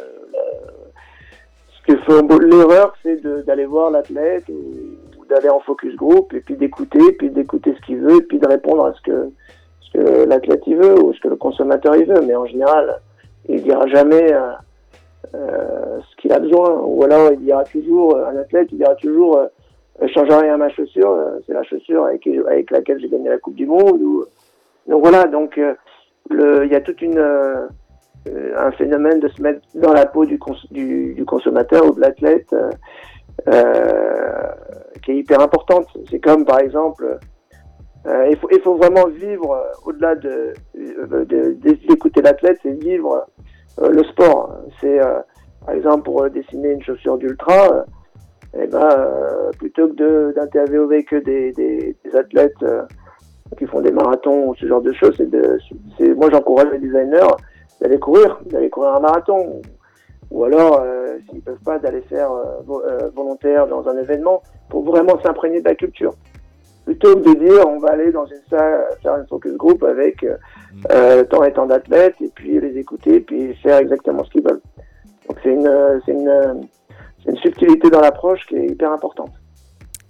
[1.87, 6.41] ce que fait l'erreur, c'est d'aller voir l'athlète ou, ou d'aller en focus group et
[6.41, 9.29] puis d'écouter, puis d'écouter ce qu'il veut et puis de répondre à ce que
[9.81, 12.21] ce que l'athlète il veut ou ce que le consommateur il veut.
[12.21, 12.99] Mais en général,
[13.47, 14.51] il dira jamais euh,
[15.35, 16.81] euh, ce qu'il a besoin.
[16.83, 20.57] Ou alors il dira toujours, euh, un athlète, il dira toujours, euh, change rien à
[20.57, 23.99] ma chaussure, c'est la chaussure avec, laquelle j'ai gagné la Coupe du Monde.
[24.87, 25.59] Donc voilà, donc
[26.29, 27.19] il y a toute une
[28.57, 30.37] un phénomène de se mettre dans la peau du,
[30.71, 32.53] du, consommateur ou de l'athlète
[35.03, 35.87] qui est hyper importante.
[36.09, 37.19] C'est comme par exemple,
[38.07, 41.51] euh, il, faut, vraiment vivre euh, au-delà de euh, de- de-
[41.87, 43.25] d'écouter l'athlète, c'est vivre
[43.81, 44.55] le sport.
[44.81, 44.99] C'est
[45.65, 47.85] par exemple pour dessiner une chaussure d'ultra,
[48.57, 48.89] eh ben,
[49.59, 52.63] plutôt que de- d'interviewer que des, des, athlètes
[53.57, 55.59] qui font des marathons ou ce genre de choses, c'est de,
[56.15, 57.35] moi j'encourage les designers
[57.79, 59.61] d'aller courir, d'aller courir un marathon,
[60.31, 60.83] ou alors
[61.29, 62.31] s'ils peuvent pas d'aller faire
[62.65, 62.81] vo-
[63.15, 66.13] volontaire dans un événement pour vraiment s'imprégner de la culture.
[66.87, 70.23] Plutôt que de dire on va aller dans une salle faire une focus group avec
[70.23, 70.37] euh,
[70.89, 74.61] euh, tant et tant d'athlètes et puis les écouter puis faire exactement ce qu'ils veulent.
[75.27, 76.53] Donc c'est une, euh, c'est une, euh,
[77.25, 79.31] c'est une subtilité dans l'approche qui est hyper importante.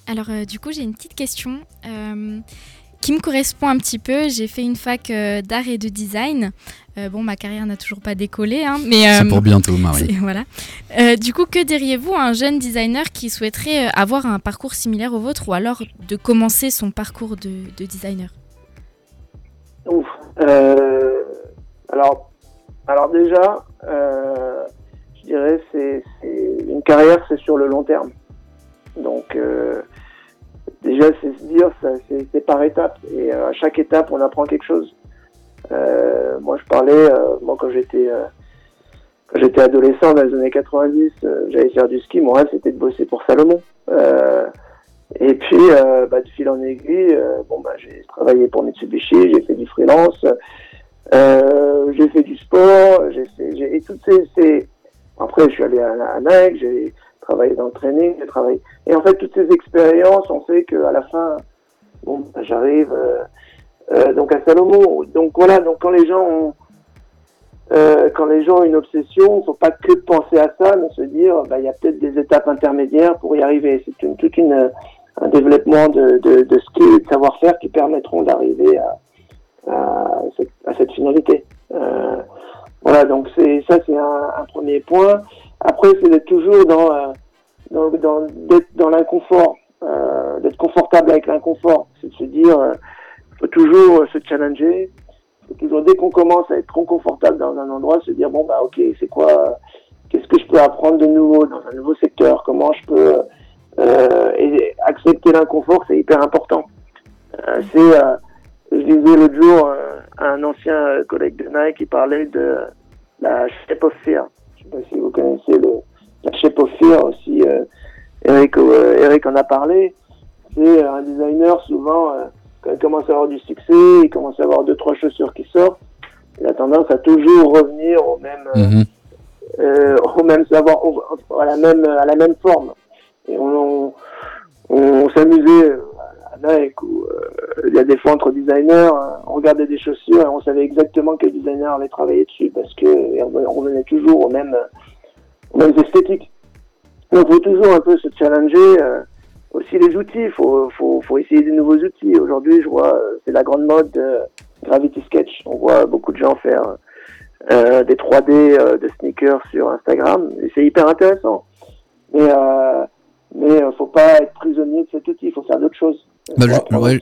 [0.10, 2.40] Alors, euh, du coup, j'ai une petite question euh,
[3.08, 4.28] qui me correspond un petit peu.
[4.28, 6.52] J'ai fait une fac euh, d'art et de design.
[6.98, 10.18] Euh, bon, ma carrière n'a toujours pas décollé, hein, mais C'est euh, pour bientôt, Marie.
[10.20, 10.44] Voilà.
[11.00, 15.14] Euh, du coup, que diriez-vous à un jeune designer qui souhaiterait avoir un parcours similaire
[15.14, 18.34] au vôtre ou alors de commencer son parcours de, de designer?
[19.90, 20.06] Ouf.
[20.42, 21.24] Euh,
[21.94, 22.34] alors,
[22.88, 24.64] alors déjà, euh,
[25.16, 28.12] je dirais c'est c'est une carrière, c'est sur le long terme.
[29.02, 29.82] Donc euh,
[30.84, 31.70] déjà, c'est se dire,
[32.32, 34.96] c'est par étapes et euh, à chaque étape, on apprend quelque chose.
[35.72, 38.24] Euh, moi, je parlais, euh, moi quand j'étais euh,
[39.28, 42.22] quand j'étais adolescent dans les années 90, euh, j'allais faire du ski.
[42.22, 43.62] Mon rêve, c'était de bosser pour Salomon.
[43.90, 44.48] Euh,
[45.20, 45.58] et puis,
[46.10, 47.18] bah, de fil en aiguille,
[47.50, 50.24] bon, bah, j'ai travaillé pour Mitsubishi, j'ai fait du freelance,
[51.14, 54.68] j'ai fait du sport, j'ai fait, et toutes ces, ces-
[55.20, 56.94] après, je suis allé à, à Nike, j'ai
[57.28, 61.38] travaillé dans le travaillé, et en fait, toutes ces expériences ont fait qu'à la fin,
[62.04, 63.24] bon, bah, j'arrive, euh,
[63.92, 65.04] euh, donc à Salomon.
[65.14, 66.54] Donc voilà, donc quand les gens ont,
[67.74, 71.02] euh, quand les gens ont une obsession, faut pas que penser à ça, mais se
[71.02, 73.84] dire, bah, il y a peut-être des étapes intermédiaires pour y arriver.
[73.86, 74.72] C'est une, toute une,
[75.22, 78.98] un développement de, de, de skills et de savoir-faire qui permettront d'arriver à,
[79.70, 81.44] à, cette, finalité.
[81.74, 82.18] Euh,
[82.82, 85.24] voilà, donc c'est ça, c'est un premier point.
[85.60, 87.14] Après, c'est d'être toujours dans, euh,
[87.72, 91.88] dans, dans, d'être dans l'inconfort, euh, d'être confortable avec l'inconfort.
[92.02, 92.74] C'est de se dire, euh,
[93.40, 94.92] faut toujours se challenger.
[95.48, 98.44] Faut toujours, dès qu'on commence à être trop confortable dans un endroit, se dire bon
[98.44, 99.58] bah ok, c'est quoi,
[100.10, 103.22] qu'est-ce que je peux apprendre de nouveau dans un nouveau secteur, comment je peux
[103.80, 106.66] euh, et accepter l'inconfort, c'est hyper important.
[107.48, 108.18] Euh, c'est, euh,
[108.72, 112.58] je disais l'autre jour euh, un ancien euh, collègue de Nike qui parlait de
[113.22, 114.28] la shape of fear.
[114.72, 117.42] Je sais pas si vous connaissez le, of fear aussi.
[117.44, 117.64] Euh,
[118.26, 119.94] Eric, euh, Eric en a parlé.
[120.56, 122.24] C'est un designer souvent euh,
[122.62, 123.64] quand il commence à avoir du succès,
[124.04, 125.80] il commence à avoir deux trois chaussures qui sortent.
[126.42, 128.84] Il a tendance à toujours revenir au même Mhm.
[130.18, 131.02] au même savoir, au-
[131.40, 132.74] à la même à la même forme.
[133.28, 133.94] Et on,
[134.70, 135.72] on, on s'amusait
[136.46, 136.70] euh,
[137.68, 140.64] il y a des fois entre designers, hein, on regardait des chaussures et on savait
[140.64, 142.88] exactement quel designer avait travaillé dessus parce que
[143.24, 144.56] on revenait toujours aux mêmes
[145.52, 146.32] aux mêmes esthétiques.
[147.12, 148.82] Donc il faut toujours un peu se challenger.
[148.82, 149.02] euh,
[149.52, 152.14] aussi les outils, il faut, faut, faut essayer des nouveaux outils.
[152.20, 154.20] Aujourd'hui, je vois, euh, c'est la grande mode de
[154.64, 155.42] Gravity Sketch.
[155.46, 156.78] On voit beaucoup de gens faire
[157.52, 160.32] euh, des 3D euh, de sneakers sur Instagram.
[160.42, 161.46] Et c'est hyper intéressant.
[162.14, 162.86] Mais, euh,
[163.36, 166.08] mais euh, faut pas être prisonnier de cet outil, il faut faire d'autres choses.
[166.38, 166.46] Bah,
[166.78, 167.00] ouais,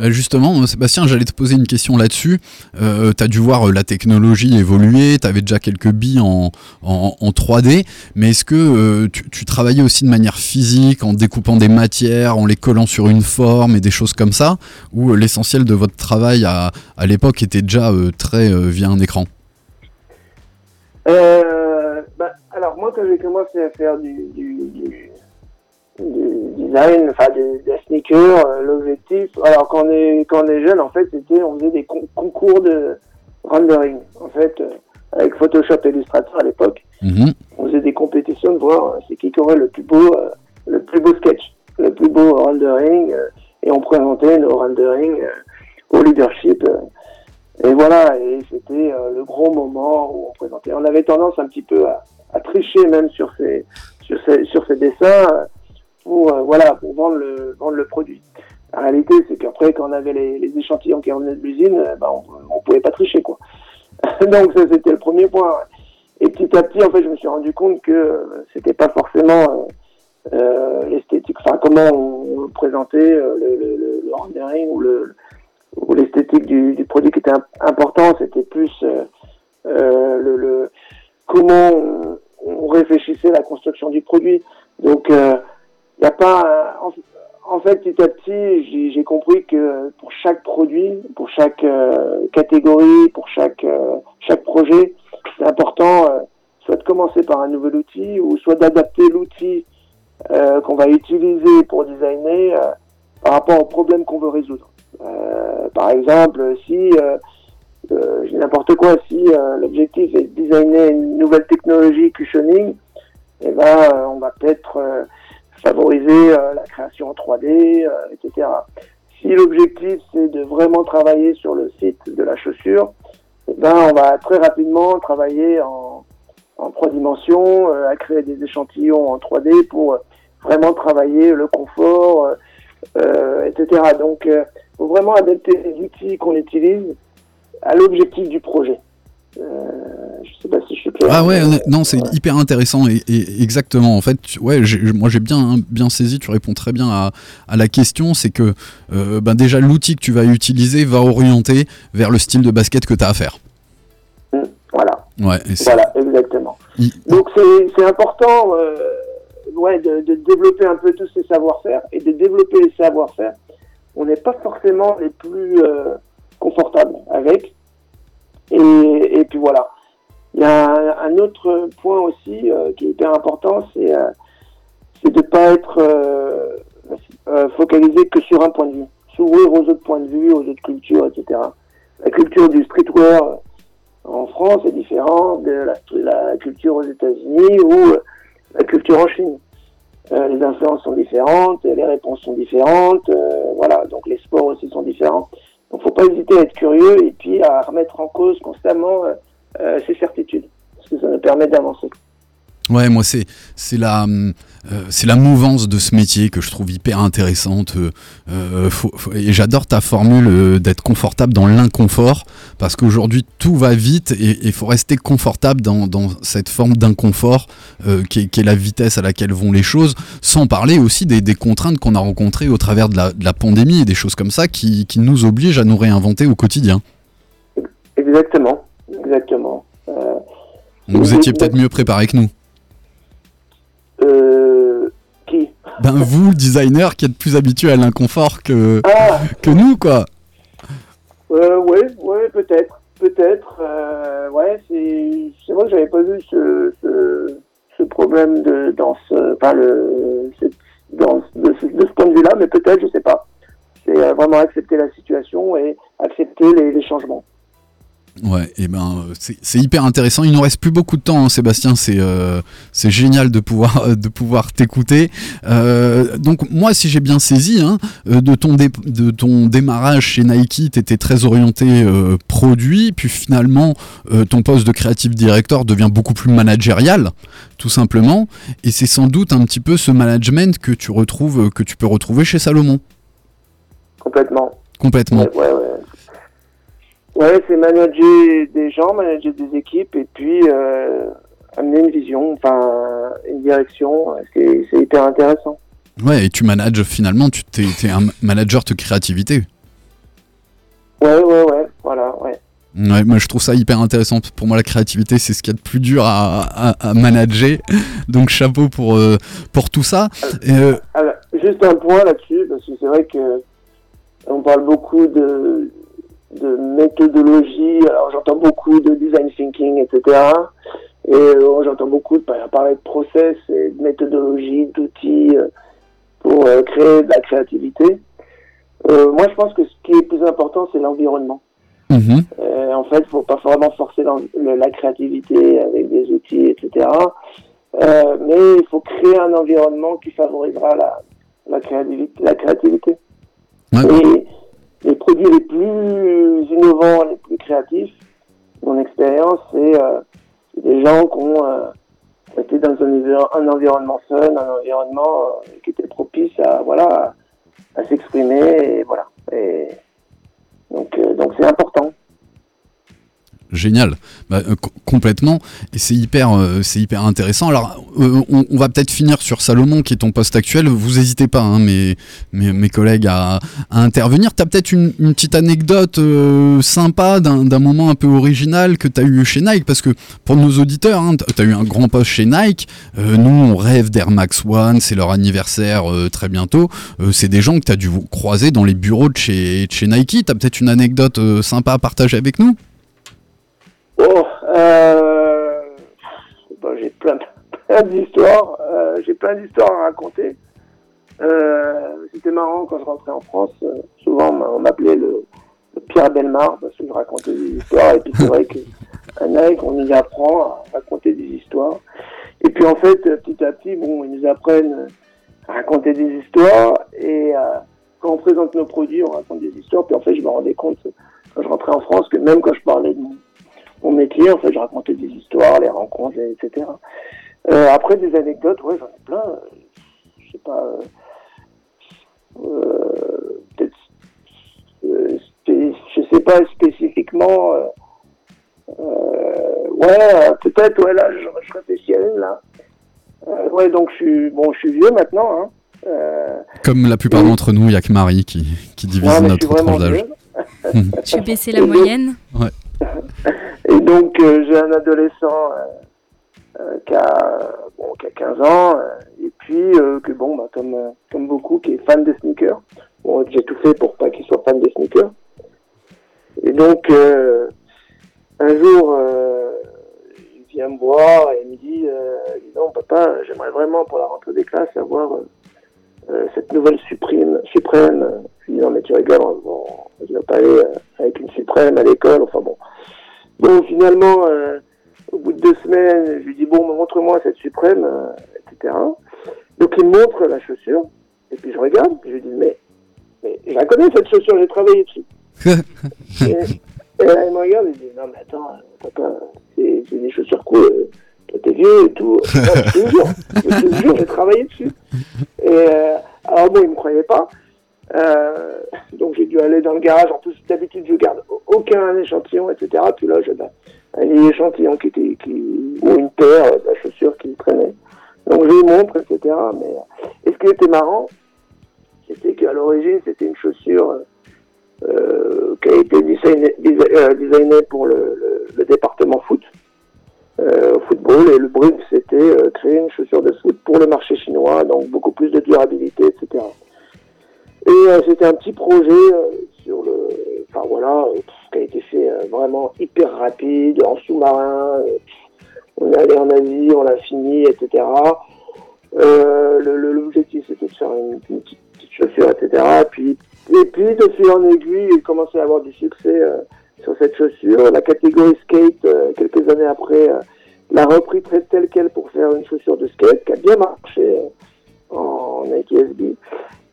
[0.00, 2.40] Euh, Justement, euh, Sébastien, j'allais te poser une question là-dessus.
[2.80, 6.50] Euh, tu as dû voir euh, la technologie évoluer, tu avais déjà quelques billes en,
[6.82, 7.84] en, en 3D,
[8.14, 12.38] mais est-ce que euh, tu, tu travaillais aussi de manière physique, en découpant des matières,
[12.38, 14.56] en les collant sur une forme et des choses comme ça,
[14.94, 19.26] ou l'essentiel de votre travail à, à l'époque était déjà euh, très via un écran?
[21.08, 25.10] Euh, bah, alors moi quand j'ai commencé à faire du, du, du,
[25.98, 30.66] du design, enfin des, des sneakers, euh, l'objectif, alors quand on est quand on est
[30.66, 32.96] jeune en fait c'était on faisait des con- concours de
[33.44, 34.70] rendering en fait euh,
[35.12, 37.32] avec Photoshop Illustrator à l'époque, Mhm.
[37.58, 40.16] on faisait des compétitions de voir euh, c'est qui qui aurait le plus beau
[40.66, 41.42] le plus beau sketch,
[41.78, 43.12] le plus beau rendering
[43.64, 45.20] et on présentait nos renderings
[45.90, 46.64] au leadership.
[47.64, 50.72] et voilà, et c'était le gros moment où on présentait.
[50.72, 53.64] On avait tendance un petit peu à, à tricher même sur ces,
[54.02, 55.46] sur ces, sur ces dessins
[56.04, 58.20] pour, euh, voilà, pour vendre le, vendre le produit.
[58.72, 61.96] La réalité, c'est qu'après, quand on avait les, les échantillons qui revenaient de l'usine, euh,
[61.96, 63.38] ben, on, on pouvait pas tricher, quoi.
[64.20, 65.54] Donc, ça, c'était le premier point.
[66.20, 68.88] Et petit à petit, en fait, je me suis rendu compte que euh, c'était pas
[68.88, 69.66] forcément
[70.32, 75.14] euh, l'esthétique, enfin, comment on, présentait le, le, le, rendering ou le,
[75.76, 79.04] ou l'esthétique du, du produit qui était imp- important, c'était plus euh,
[79.64, 80.70] le, le
[81.26, 84.42] comment on, on réfléchissait à la construction du produit.
[84.80, 85.10] Donc,
[85.98, 86.40] il a pas.
[86.40, 86.92] un- en,
[87.44, 93.08] en fait, petit à petit, j'ai compris que pour chaque produit, pour chaque euh, catégorie,
[93.12, 94.94] pour chaque euh, chaque projet,
[95.38, 96.20] c'est important euh,
[96.60, 99.66] soit de commencer par un nouvel outil ou soit d'adapter l'outil
[100.30, 102.70] euh, qu'on va utiliser pour designer euh,
[103.24, 104.70] par rapport au problème qu'on veut résoudre.
[105.00, 107.18] Euh, par exemple, si euh,
[107.90, 112.76] euh, n'importe quoi, si euh, l'objectif est de designer une nouvelle technologie cushioning,
[113.44, 115.04] eh ben, euh, on va peut-être euh,
[115.62, 118.48] favoriser euh, la création en 3D, euh, etc.
[119.20, 122.92] Si l'objectif c'est de vraiment travailler sur le site de la chaussure,
[123.48, 126.04] eh ben, on va très rapidement travailler en,
[126.58, 129.98] en trois dimensions, euh, à créer des échantillons en 3D pour euh,
[130.42, 132.34] vraiment travailler le confort, euh,
[132.98, 133.82] euh, etc.
[133.98, 134.44] Donc, il
[134.76, 136.96] faut vraiment adapter les outils qu'on utilise
[137.62, 138.80] à l'objectif du projet.
[139.40, 139.42] Euh,
[140.24, 141.10] je sais pas si je suis clair.
[141.12, 143.96] Ah ouais, non, c'est hyper intéressant et, et exactement.
[143.96, 144.60] En fait, tu- ouais,
[144.94, 146.18] moi j'ai bien bien saisi.
[146.18, 147.12] Tu réponds très bien à,
[147.48, 148.12] à la question.
[148.14, 148.52] C'est que
[148.92, 152.84] euh, ben déjà l'outil que tu vas utiliser va orienter vers le style de basket
[152.84, 153.38] que tu as à faire.
[154.72, 155.06] Voilà.
[155.20, 155.38] Ouais.
[155.64, 156.58] Voilà, exactement.
[156.78, 158.76] Il- Donc c'est c'est important euh,
[159.54, 163.32] ouais, de, de développer un peu tous ces savoir-faire et de développer les savoir-faire.
[163.96, 165.62] On n'est pas forcément les plus
[166.38, 167.54] confortables avec.
[168.50, 169.70] Et, et puis voilà.
[170.34, 174.10] Il y a un, autre point aussi euh, qui est hyper important, c'est euh,
[175.04, 176.56] de ne pas être euh,
[177.28, 178.84] euh, focalisé que sur un point de vue.
[179.16, 181.38] S'ouvrir aux autres points de vue, aux autres cultures, etc.
[182.02, 183.36] La culture du streetwear euh,
[184.04, 188.02] en France est différente de la, la culture aux États-Unis ou euh,
[188.54, 189.38] la culture en Chine.
[190.10, 193.08] Les influences sont différentes, les réponses sont différentes,
[193.56, 195.30] voilà, donc les sports aussi sont différents.
[195.72, 199.14] Donc faut pas hésiter à être curieux et puis à remettre en cause constamment euh,
[199.60, 200.44] euh, ses certitudes,
[200.76, 201.88] parce que ça nous permet d'avancer.
[202.70, 204.32] Ouais, moi c'est c'est la hum,
[204.70, 207.74] euh, c'est la mouvance de ce métier que je trouve hyper intéressante.
[207.76, 207.90] euh,
[208.30, 212.22] euh, faut- faut- et j'adore ta formule euh, d'être confortable dans l'inconfort
[212.58, 217.48] parce qu'aujourd'hui tout va vite et il faut rester confortable dans, dans cette forme d'inconfort
[218.08, 221.20] qui, est, qui est la vitesse à laquelle vont les choses, sans parler aussi des,
[221.20, 224.14] des contraintes qu'on a rencontrées au travers de la, de la pandémie et des choses
[224.14, 226.80] comme ça qui, qui nous obligent à nous réinventer au quotidien.
[227.96, 228.64] Exactement,
[229.04, 229.64] exactement.
[230.88, 232.28] Vous étiez peut-être mieux préparé que nous.
[234.02, 234.88] Euh,
[235.26, 235.50] qui
[235.82, 240.04] Ben vous, le designer, qui êtes plus habitué à l'inconfort que, Ah que nous, quoi.
[241.30, 243.60] Euh, ouais, ouais, peut-être, peut-être.
[243.60, 247.38] Euh, ouais, c'est, vrai que j'avais pas vu ce, ce,
[247.78, 250.30] ce problème de dans ce, enfin le,
[250.92, 253.26] dans, de, ce, de ce point de vue-là, mais peut-être, je sais pas.
[253.84, 257.24] C'est euh, vraiment accepter la situation et accepter les, les changements.
[258.22, 260.22] Ouais, et ben euh, c'est hyper intéressant.
[260.22, 261.74] Il nous reste plus beaucoup de temps, hein, Sébastien.
[261.74, 265.10] C'est euh, c'est génial de pouvoir de pouvoir t'écouter.
[265.46, 270.04] Euh, donc moi, si j'ai bien saisi, hein, euh, de ton dé- de ton démarrage
[270.04, 273.74] chez Nike, t'étais très orienté euh, produit, puis finalement
[274.12, 277.10] euh, ton poste de creative director devient beaucoup plus managérial,
[277.56, 278.28] tout simplement.
[278.62, 281.86] Et c'est sans doute un petit peu ce management que tu retrouves que tu peux
[281.86, 282.78] retrouver chez Salomon.
[284.00, 284.50] Complètement.
[284.78, 285.22] Complètement.
[285.22, 285.80] Ouais, ouais, ouais.
[287.14, 291.10] Ouais, c'est manager des gens, manager des équipes et puis euh,
[291.56, 294.14] amener une vision, enfin une direction.
[294.34, 295.58] C'est, hyper intéressant.
[296.02, 299.42] Ouais, et tu manages finalement, tu t'es, t'es un manager de créativité.
[301.02, 302.38] Ouais, ouais, ouais, voilà, ouais.
[302.74, 304.20] Ouais, moi je trouve ça hyper intéressant.
[304.34, 306.94] Pour moi, la créativité, c'est ce qu'il y a de plus dur à, à- à
[306.94, 307.58] manager.
[308.08, 309.18] Donc chapeau pour, euh,
[309.52, 310.08] pour tout ça.
[310.48, 313.42] Euh, Alors, juste un point là-dessus, parce que c'est vrai que
[314.26, 315.70] on parle beaucoup de,
[316.40, 320.18] de méthodologie, alors j'entends beaucoup de design thinking, etc.
[321.08, 325.48] Et euh, j'entends beaucoup de parler de process et de méthodologie, d'outils euh,
[326.20, 327.98] pour euh, créer de la créativité.
[328.88, 331.40] Moi, je pense que ce qui est plus important, c'est l'environnement.
[331.90, 332.22] mhm.
[332.40, 336.86] Euh, en fait, faut pas vraiment forcer le- la créativité avec des outils, etc.
[337.80, 341.00] Mais il faut créer un environnement qui favorisera la,
[341.48, 342.22] la créativité.
[342.24, 342.96] La créativité.
[343.72, 344.26] Et
[344.84, 347.92] les produits les plus innovants, les plus créatifs,
[348.62, 350.00] mon expérience, c'est euh,
[350.56, 351.70] des gens qui ont euh,
[352.38, 357.14] été dans un, enviro- un environnement fun, un environnement euh, qui était propice à voilà
[357.76, 359.06] à, à s'exprimer et voilà.
[359.32, 359.68] Et
[360.70, 361.92] donc euh, donc c'est important.
[363.52, 363.96] Génial,
[364.30, 365.38] Bah, euh, co- complètement.
[365.74, 366.62] Et c'est hyper, euh,
[366.96, 367.50] intéressant.
[367.50, 370.68] Alors, euh, on, va peut-être finir sur Salomon, qui est ton poste actuel.
[370.68, 373.40] Vous n'hésitez pas, hein, mes, collègues, à,
[373.70, 374.30] intervenir.
[374.34, 376.00] Tu peut-être une, petite anecdote
[376.62, 379.90] sympa d'un moment un peu original que tu as eu chez Nike, parce que
[380.24, 381.02] pour nos auditeurs,
[381.36, 382.68] tu as eu un grand poste chez Nike.
[382.96, 386.70] Nous, on rêve d'Air Max One, c'est leur anniversaire très bientôt.
[387.12, 390.24] C'est des gens que tu as dû croiser dans les bureaux de chez, Nike.
[390.26, 392.56] Tu peut-être une anecdote sympa à partager avec nous?
[393.98, 395.60] Oh, euh,
[396.60, 397.18] bon, j'ai plein,
[397.68, 398.58] plein d'histoires.
[398.60, 400.36] euh, j'ai plein d'histoires à raconter.
[401.20, 403.52] Euh, C'était marrant quand je rentrais en France.
[403.62, 405.24] euh, souvent, on m'a- on m'appelait le,
[405.74, 407.94] le Pierre Belmar parce que je racontais des histoires.
[407.94, 411.78] Et puis c'est vrai qu'à Nike, on nous apprend à raconter des histoires.
[412.44, 414.88] Et puis en fait, petit à petit, bon, ils nous apprennent
[415.48, 416.74] à raconter des histoires.
[416.98, 417.40] Et euh,
[418.00, 419.86] quand on présente nos produits, on raconte des histoires.
[419.86, 420.78] Puis en fait, je me rendais compte
[421.34, 423.00] quand je rentrais en France que même quand je parlais de
[423.82, 426.66] mon, métier, en fait, je racontais des histoires, les rencontres, et- etc.
[427.50, 429.22] Euh, après, des anecdotes, ouais, j'en ai plein.
[430.18, 430.64] Je sais pas.
[430.64, 430.82] euh,
[432.44, 433.76] euh, peut-être.
[435.46, 437.54] je sais pas spécifiquement.
[437.54, 437.64] euh,
[438.78, 442.40] euh, ouais, peut-être, ouais, là, je, je réfléchis à une, là.
[443.28, 445.50] Euh, ouais, donc je suis, bon, je suis vieux maintenant, hein.
[445.86, 448.44] Euh, Comme la plupart d'entre nous, il n'y a que Marie qui,
[448.76, 449.92] qui divise je notre tranche d'âge.
[449.92, 450.82] vieux.
[451.04, 452.14] Tu baissais la moyenne?
[452.34, 452.48] Ouais.
[453.68, 458.80] Et donc, euh, j'ai un adolescent euh, euh, qui, a, bon, qui a 15 ans,
[459.22, 459.72] et puis
[460.02, 460.76] que, bon, bah, comme,
[461.10, 462.60] comme beaucoup, qui est fan de sneakers.
[463.04, 465.10] Bon, j'ai tout fait pour pas qu'il soit fan de sneakers.
[466.42, 468.98] Et donc, un jour,
[470.18, 471.86] il vient me voir et il me dit,
[472.54, 475.10] donc, papa, j'aimerais vraiment pour la rentrée des classes avoir
[476.34, 477.40] cette nouvelle Supreme.
[477.52, 478.22] Suprême.
[478.40, 479.64] Je lui dis, non, mais tu rigoles, bon,
[480.08, 480.62] je vais pas aller
[480.98, 482.56] avec une Suprême à l'école, enfin bon.
[483.42, 484.60] Bon, finalement, euh,
[485.10, 488.12] au bout de deux semaines, je lui dis, bon, montre-moi cette suprême, euh,
[488.52, 488.72] etc.
[489.58, 490.84] Donc, il me montre la chaussure,
[491.32, 492.56] et puis je regarde, puis je lui dis, mais,
[493.24, 495.04] mais je la connais, cette chaussure, j'ai travaillé dessus.
[496.24, 499.12] et, et là, il me regarde, et il dit, non, mais attends, euh, papa,
[499.56, 500.86] c'est des chaussures cool,
[501.26, 502.20] toi, t'es vieux et tout.
[502.36, 504.70] Non, je te jure, je te jure, j'ai travaillé dessus.
[505.42, 507.28] Et, euh, alors bon, il me croyait pas.
[507.94, 508.60] Euh,
[508.92, 510.10] donc j'ai dû aller dans le garage.
[510.10, 512.82] En plus, d'habitude, je garde aucun échantillon, etc.
[512.96, 513.32] Puis là, j'ai
[513.94, 517.74] un échantillon qui était, qui, ou une paire euh, de la chaussure qui traînait.
[518.26, 519.34] Donc je montre, etc.
[519.54, 521.06] Mais euh, et ce qui était marrant,
[522.08, 524.00] c'était qu'à l'origine, c'était une chaussure
[524.88, 528.18] euh, qui a été designée, desi- euh, designée pour le,
[528.68, 529.42] département foot,
[530.40, 531.28] euh, football.
[531.34, 534.86] Et le brief, c'était euh, créer une chaussure de foot pour le marché chinois, donc
[534.88, 536.44] beaucoup plus de durabilité, etc.
[537.66, 539.30] Et euh, c'était un petit projet euh,
[539.62, 540.08] sur le,
[540.50, 541.20] enfin voilà, euh,
[541.52, 544.82] qui a été fait vraiment hyper rapide, en sous-marin.
[545.76, 547.84] on est allé en Asie, on l'a fini, etc.
[548.94, 552.62] L'objectif c'était de faire une, une petite, petite chaussure, etc.
[552.90, 553.16] Puis,
[553.50, 556.20] et puis de fil en aiguille, il commençait à avoir du succès
[556.82, 557.70] sur cette chaussure.
[557.70, 560.20] La catégorie skate, euh, quelques années après, euh,
[560.70, 564.18] l'a repris très telle quelle pour faire une chaussure de skate qui a bien marché
[564.18, 564.28] euh,
[564.90, 566.16] en Nike SB.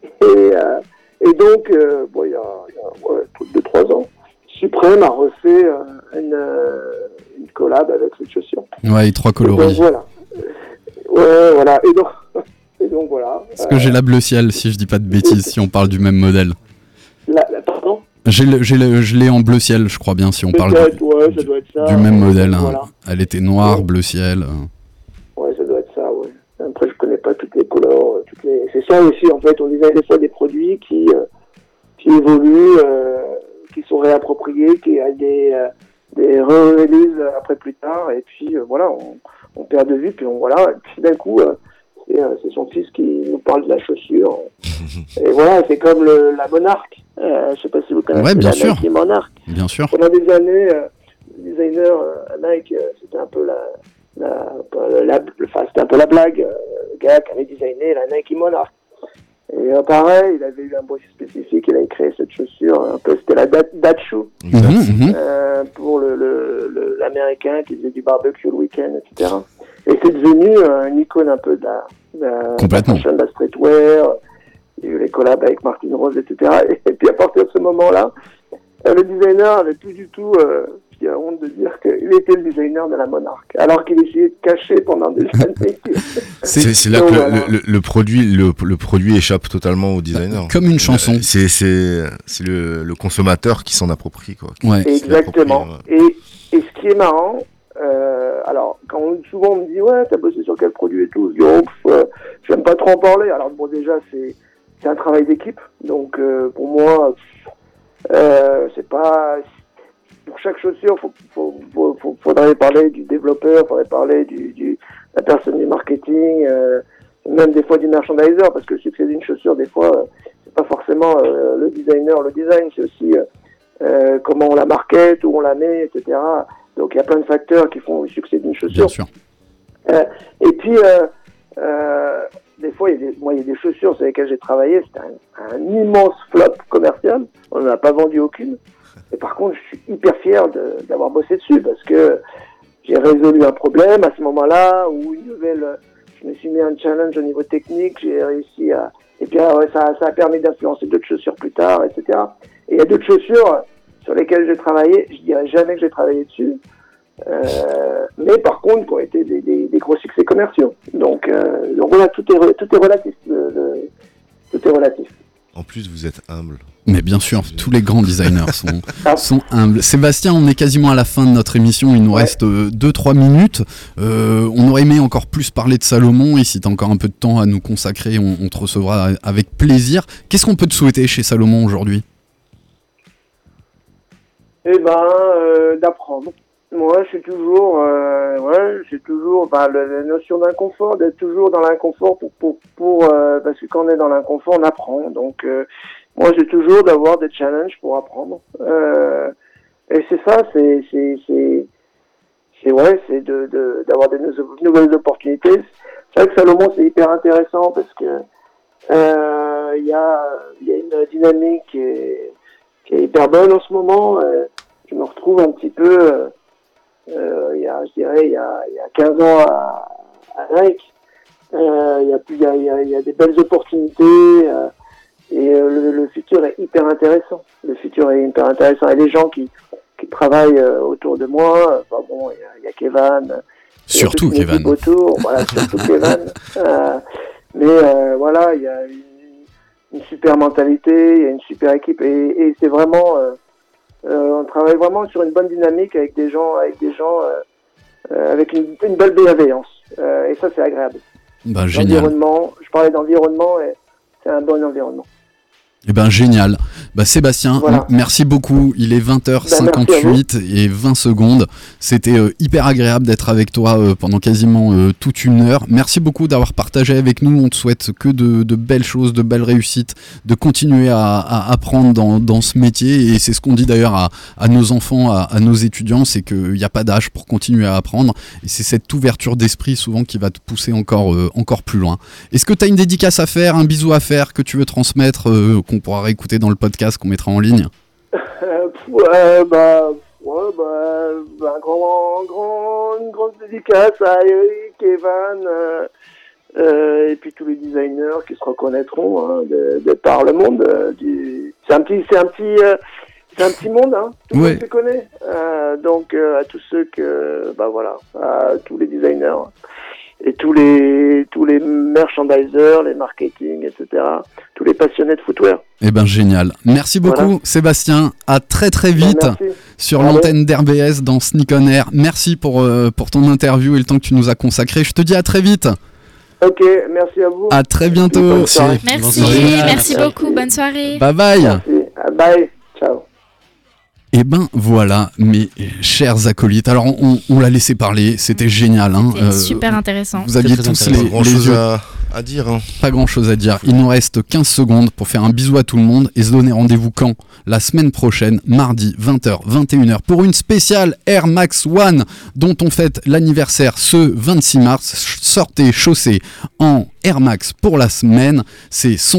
[0.03, 0.79] Et, euh,
[1.21, 4.07] et donc, euh, bon, il y a, il y a ouais, plus de trois ans,
[4.47, 5.77] Suprême a refait euh,
[6.19, 6.37] une,
[7.41, 8.63] une collab avec cette chaussure.
[8.83, 9.75] Ouais, et trois Et donc, coloris.
[9.77, 10.03] voilà.
[11.09, 11.79] Ouais, voilà.
[11.89, 12.07] Et donc,
[12.81, 13.43] et donc voilà.
[13.55, 15.87] Parce que j'ai la bleu ciel, si je dis pas de bêtises, si on parle
[15.87, 16.51] du même modèle.
[17.27, 17.99] La, la- pardon?
[18.25, 20.73] J'ai le- j'ai le- je l'ai en bleu ciel, je crois bien, si on parle
[20.73, 21.85] du, ouais, ça doit être ça.
[21.85, 22.53] du même modèle.
[22.53, 22.81] hein.
[23.09, 24.43] Elle était noire, bleu ciel.
[24.43, 25.41] euh.
[25.41, 26.27] Ouais, ça doit être ça, ouais.
[26.59, 28.61] Après, je connais pas toutes les couleurs, euh, toutes les...
[28.73, 31.25] c'est ça aussi, en fait, on design des fois des produits qui, euh,
[31.97, 33.17] qui évoluent, euh,
[33.73, 35.67] qui sont réappropriés, qui a des, euh,
[36.15, 39.17] des re-releases après plus tard, et puis voilà, on,
[39.55, 41.39] on perd de vue, puis on voilà, et puis d'un coup,
[42.07, 44.39] c'est son fils qui nous parle de la chaussure.
[45.23, 46.97] et voilà, c'est comme le, la Monarque.
[47.19, 48.73] Euh, je sais pas si vous connaissez Ouais, bien la sûr.
[48.73, 49.31] Nike Monarque.
[49.47, 49.87] Bien sûr.
[49.91, 50.89] Pendant des années, le
[51.51, 52.01] designer
[52.41, 53.57] Nike, c'était un peu la,
[54.17, 54.53] la,
[54.89, 56.37] la, la- enfin, c'était un peu la blague.
[56.39, 58.71] le gars qui avait designé la Nike Monarch.
[59.51, 62.97] Et euh, pareil, il avait eu un bruit spécifique, il avait créé cette chaussure, un
[62.99, 65.13] peu, c'était la Dat- Datshu, Mhm, mhm.
[65.15, 69.31] euh, pour le, le, le- l'américain qui faisait du barbecue le week-end, etc.
[69.87, 73.27] Et c'est devenu euh, une icône un peu de la, de la, de la de
[73.31, 74.15] streetwear.
[74.81, 76.51] Il y a eu les collabs avec Martin Rose, etc.
[76.85, 78.11] Et, puis à partir de ce moment-là,
[78.87, 80.31] euh, le designer avait plus du tout,
[81.03, 84.29] euh, j'ai honte de dire qu'il était le designer de la monarque, alors qu'il essayait
[84.29, 85.77] de cacher pendant des années.
[86.43, 87.47] C'est là que le, voilà.
[87.47, 90.47] le- le produit, le, le produit échappe totalement au designer.
[90.51, 91.13] Comme une chanson.
[91.13, 94.49] Euh, C'est c'est le, le consommateur qui s'en approprie quoi.
[94.63, 94.83] Ouais.
[94.83, 95.63] Qui Exactement.
[95.63, 95.97] ouais.
[96.51, 97.39] Et, et ce qui est marrant,
[97.81, 101.09] euh, alors quand on- souvent on me dit ouais t'as bossé sur quel produit et
[101.09, 102.03] tout, je dis oh, euh,
[102.47, 103.29] j'aime pas trop en parler.
[103.29, 104.35] Alors bon déjà c'est
[104.81, 107.13] c'est un travail d'équipe, donc euh, pour moi
[108.13, 109.37] euh, c'est pas
[110.29, 114.71] pour chaque chaussure faut, faut, faut, faut- faudrait parler du développeur, faudrait parler du, du
[114.73, 114.77] de
[115.15, 116.81] la personne du marketing, euh,
[117.27, 120.03] même des fois du merchandiser parce que le succès d'une chaussure des fois euh,
[120.45, 123.13] c'est pas forcément euh, le designer, le design c'est aussi
[123.81, 126.17] euh, comment on la market, où on la met, etc.
[126.77, 128.89] Donc il y a plein de facteurs qui font le succès d'une Bien chaussure.
[128.89, 129.05] sûr.
[129.89, 130.03] Euh,
[130.41, 130.75] et puis,
[132.59, 134.37] des fois, il y a des, moi, il y a des chaussures sur lesquelles j'ai
[134.37, 137.25] travaillé, c'était un, un immense flop commercial.
[137.51, 138.57] On n'en a pas vendu aucune.
[139.13, 139.55] Et par contre,
[139.89, 140.47] hyper fier
[140.87, 142.19] d'avoir bossé dessus parce que
[142.83, 145.65] j'ai résolu un problème à ce moment-là ou une nouvelle.
[146.21, 148.91] Je me suis mis un challenge au niveau technique, j'ai réussi à.
[149.21, 152.17] Et puis ah ouais, ça, ça a permis d'influencer d'autres chaussures plus tard, etc.
[152.67, 153.63] Et il y a d'autres chaussures
[154.03, 155.07] sur lesquelles j'ai travaillé.
[155.11, 156.57] Je dirais jamais que j'ai travaillé dessus.
[157.27, 160.73] Euh, mais par contre, qui ont été des, des, des gros succès commerciaux.
[160.93, 163.13] Donc, euh, donc voilà, tout est, tout est relatif.
[163.27, 163.89] le-
[164.51, 165.07] tout est relatif.
[165.55, 166.59] En plus, vous êtes humble.
[166.85, 169.17] Mais bien sûr, tous les grands designers sont, Ah.
[169.17, 169.83] sont humbles.
[169.83, 171.93] Sébastien, on est quasiment à la fin de notre émission.
[171.95, 172.21] Il nous Ouais.
[172.21, 173.63] reste 2-3 minutes.
[173.99, 176.37] Euh, on aurait aimé encore plus parler de Salomon.
[176.37, 178.57] Et si tu as encore un peu de temps à nous consacrer, on, on te
[178.57, 180.05] recevra avec plaisir.
[180.29, 182.03] Qu'est-ce qu'on peut te souhaiter chez Salomon aujourd'hui?
[184.65, 184.95] Eh ben,
[185.35, 186.31] euh, d'apprendre.
[186.71, 191.61] Moi, je suis toujours, euh, ouais, j'ai toujours, bah, la notion d'inconfort, d'être toujours dans
[191.61, 195.09] l'inconfort pour, pour, pour, euh, parce que quand on est dans l'inconfort, on apprend.
[195.09, 195.65] Donc, euh,
[196.15, 198.41] moi, j'ai toujours d'avoir des challenges pour apprendre.
[198.61, 199.31] Euh,
[199.89, 201.65] et c'est ça, c'est, c'est, c'est,
[202.61, 205.63] c'est ouais, c'est de, de, d'avoir des nou- nouvelles opportunités.
[206.13, 208.21] C'est vrai que Salomon, c'est hyper intéressant parce que
[208.91, 210.23] euh, il y a,
[210.61, 212.31] il y a une dynamique qui est,
[212.85, 214.19] qui est hyper bonne en ce moment.
[214.21, 214.45] Euh,
[214.87, 216.29] je me retrouve un petit peu,
[217.55, 219.87] il y a, je dirais, il y a, il y a 15 ans à,
[220.37, 220.47] à.
[221.53, 224.67] Euh, il, y a, plus- il, y a, il, y a, des belles opportunités euh,
[225.31, 227.43] et euh, le, le futur est hyper intéressant.
[227.67, 228.87] Le futur est hyper intéressant.
[228.89, 229.49] Et les gens qui,
[229.99, 233.41] qui travaillent euh, autour de moi, euh, bah bon, il y a, Kevin.
[233.87, 234.55] Surtout Kevin.
[234.55, 236.25] équipe Autour, voilà, surtout Kevin.
[236.57, 236.99] Euh,
[237.55, 239.01] mais euh, voilà, il y a une,
[239.93, 243.35] une super mentalité, il y a une super équipe et, et c'est vraiment, euh, euh,
[244.03, 247.41] on travaille vraiment sur une bonne dynamique avec des gens, avec des gens, euh,
[248.11, 249.67] euh, avec une, une belle bienveillance.
[249.97, 250.99] Euh, et ça, c'est agréable.
[251.45, 252.03] Bah, génial.
[252.05, 253.73] Je parlais d'environnement et
[254.23, 255.05] c'est un bon environnement.
[255.87, 256.57] Eh ben génial.
[256.95, 257.85] Bah Sébastien, Voilà.
[257.89, 258.73] merci beaucoup.
[258.77, 261.45] Il est Bah, merci 20h58 et 20 secondes.
[261.79, 265.65] C'était euh, hyper agréable d'être avec toi euh, pendant quasiment euh, toute une heure.
[265.69, 267.43] Merci beaucoup d'avoir partagé avec nous.
[267.43, 269.93] On te souhaite que de, de belles choses, de belles réussites,
[270.25, 273.13] de continuer à, à apprendre dans, dans ce métier.
[273.13, 276.23] Et c'est ce qu'on dit d'ailleurs à, à nos enfants, à, à nos étudiants, c'est
[276.23, 278.13] qu'il n'y a pas d'âge pour continuer à apprendre.
[278.43, 281.97] Et c'est cette ouverture d'esprit souvent qui va te pousser encore, encore plus loin.
[282.31, 284.65] Est-ce que tu as une dédicace à faire, un bisou à faire que tu veux
[284.65, 285.25] transmettre,
[285.67, 286.78] qu'on pourra réécouter dans le podcast?
[286.97, 287.65] Qu'on mettra en ligne
[288.41, 289.89] Euh, ouais, bah,
[290.23, 291.09] ouais, bah,
[291.39, 295.87] bah, un grand, grand, une grande dédicace à Eric, Evan, euh,
[296.57, 300.63] euh, et puis tous les designers qui se reconnaîtront hein, de, de par le monde.
[300.67, 301.53] euh, du...
[301.67, 302.75] C'est un petit, c'est un petit, euh,
[303.37, 304.09] c'est un petit monde, hein.
[304.29, 304.49] Tout le Ouais.
[304.53, 305.07] monde se connaît.
[305.27, 309.35] Euh, donc à tous ceux que, bah voilà, à tous les designers
[310.25, 314.03] et tous les, tous les merchandisers, les marketing, etc.
[314.55, 315.59] Tous les passionnés de footwear.
[315.81, 316.51] Eh ben génial.
[316.65, 317.39] Merci beaucoup Voilà.
[317.43, 318.11] Sébastien.
[318.27, 319.57] À très très vite Bah, merci.
[319.77, 321.85] sur l'antenne d'RBS dans Sneak on Air.
[321.93, 324.83] Merci pour, euh, pour ton interview et le temps que tu nous as consacré.
[324.83, 325.67] Je te dis à très vite.
[326.41, 326.61] Ok,
[326.91, 327.47] merci à vous.
[327.51, 328.21] À très bientôt.
[328.21, 328.61] Merci,
[329.01, 329.29] Bonsoir.
[329.65, 330.33] merci beaucoup.
[330.33, 330.97] Bonne soirée.
[330.99, 331.41] Bye bye.
[331.43, 331.85] Merci.
[332.17, 332.49] Bye.
[332.79, 333.08] Ciao.
[334.11, 335.49] Eh ben voilà, mes
[335.81, 336.67] chers acolytes.
[336.67, 338.95] Alors on, on l'a laissé parler, c'était génial.
[338.95, 339.11] Hein.
[339.13, 340.23] C'était Euh, super intéressant.
[340.25, 341.09] Vous aviez tous les, intéressant.
[341.09, 341.81] Grand les chose yeux à,
[342.13, 342.47] à dire.
[342.47, 342.59] hein.
[342.81, 343.59] Pas grand chose à dire.
[343.63, 346.31] Il nous reste 15 secondes pour faire un bisou à tout le monde et se
[346.31, 347.13] donner rendez-vous quand?
[347.45, 352.03] La semaine prochaine, mardi 20h, 21h, pour une spéciale Air Max One
[352.35, 355.17] dont on fête l'anniversaire ce 26 mars.
[355.21, 356.19] Sortez chaussés
[356.59, 358.43] en Air Max pour la semaine.
[358.69, 359.17] C'est son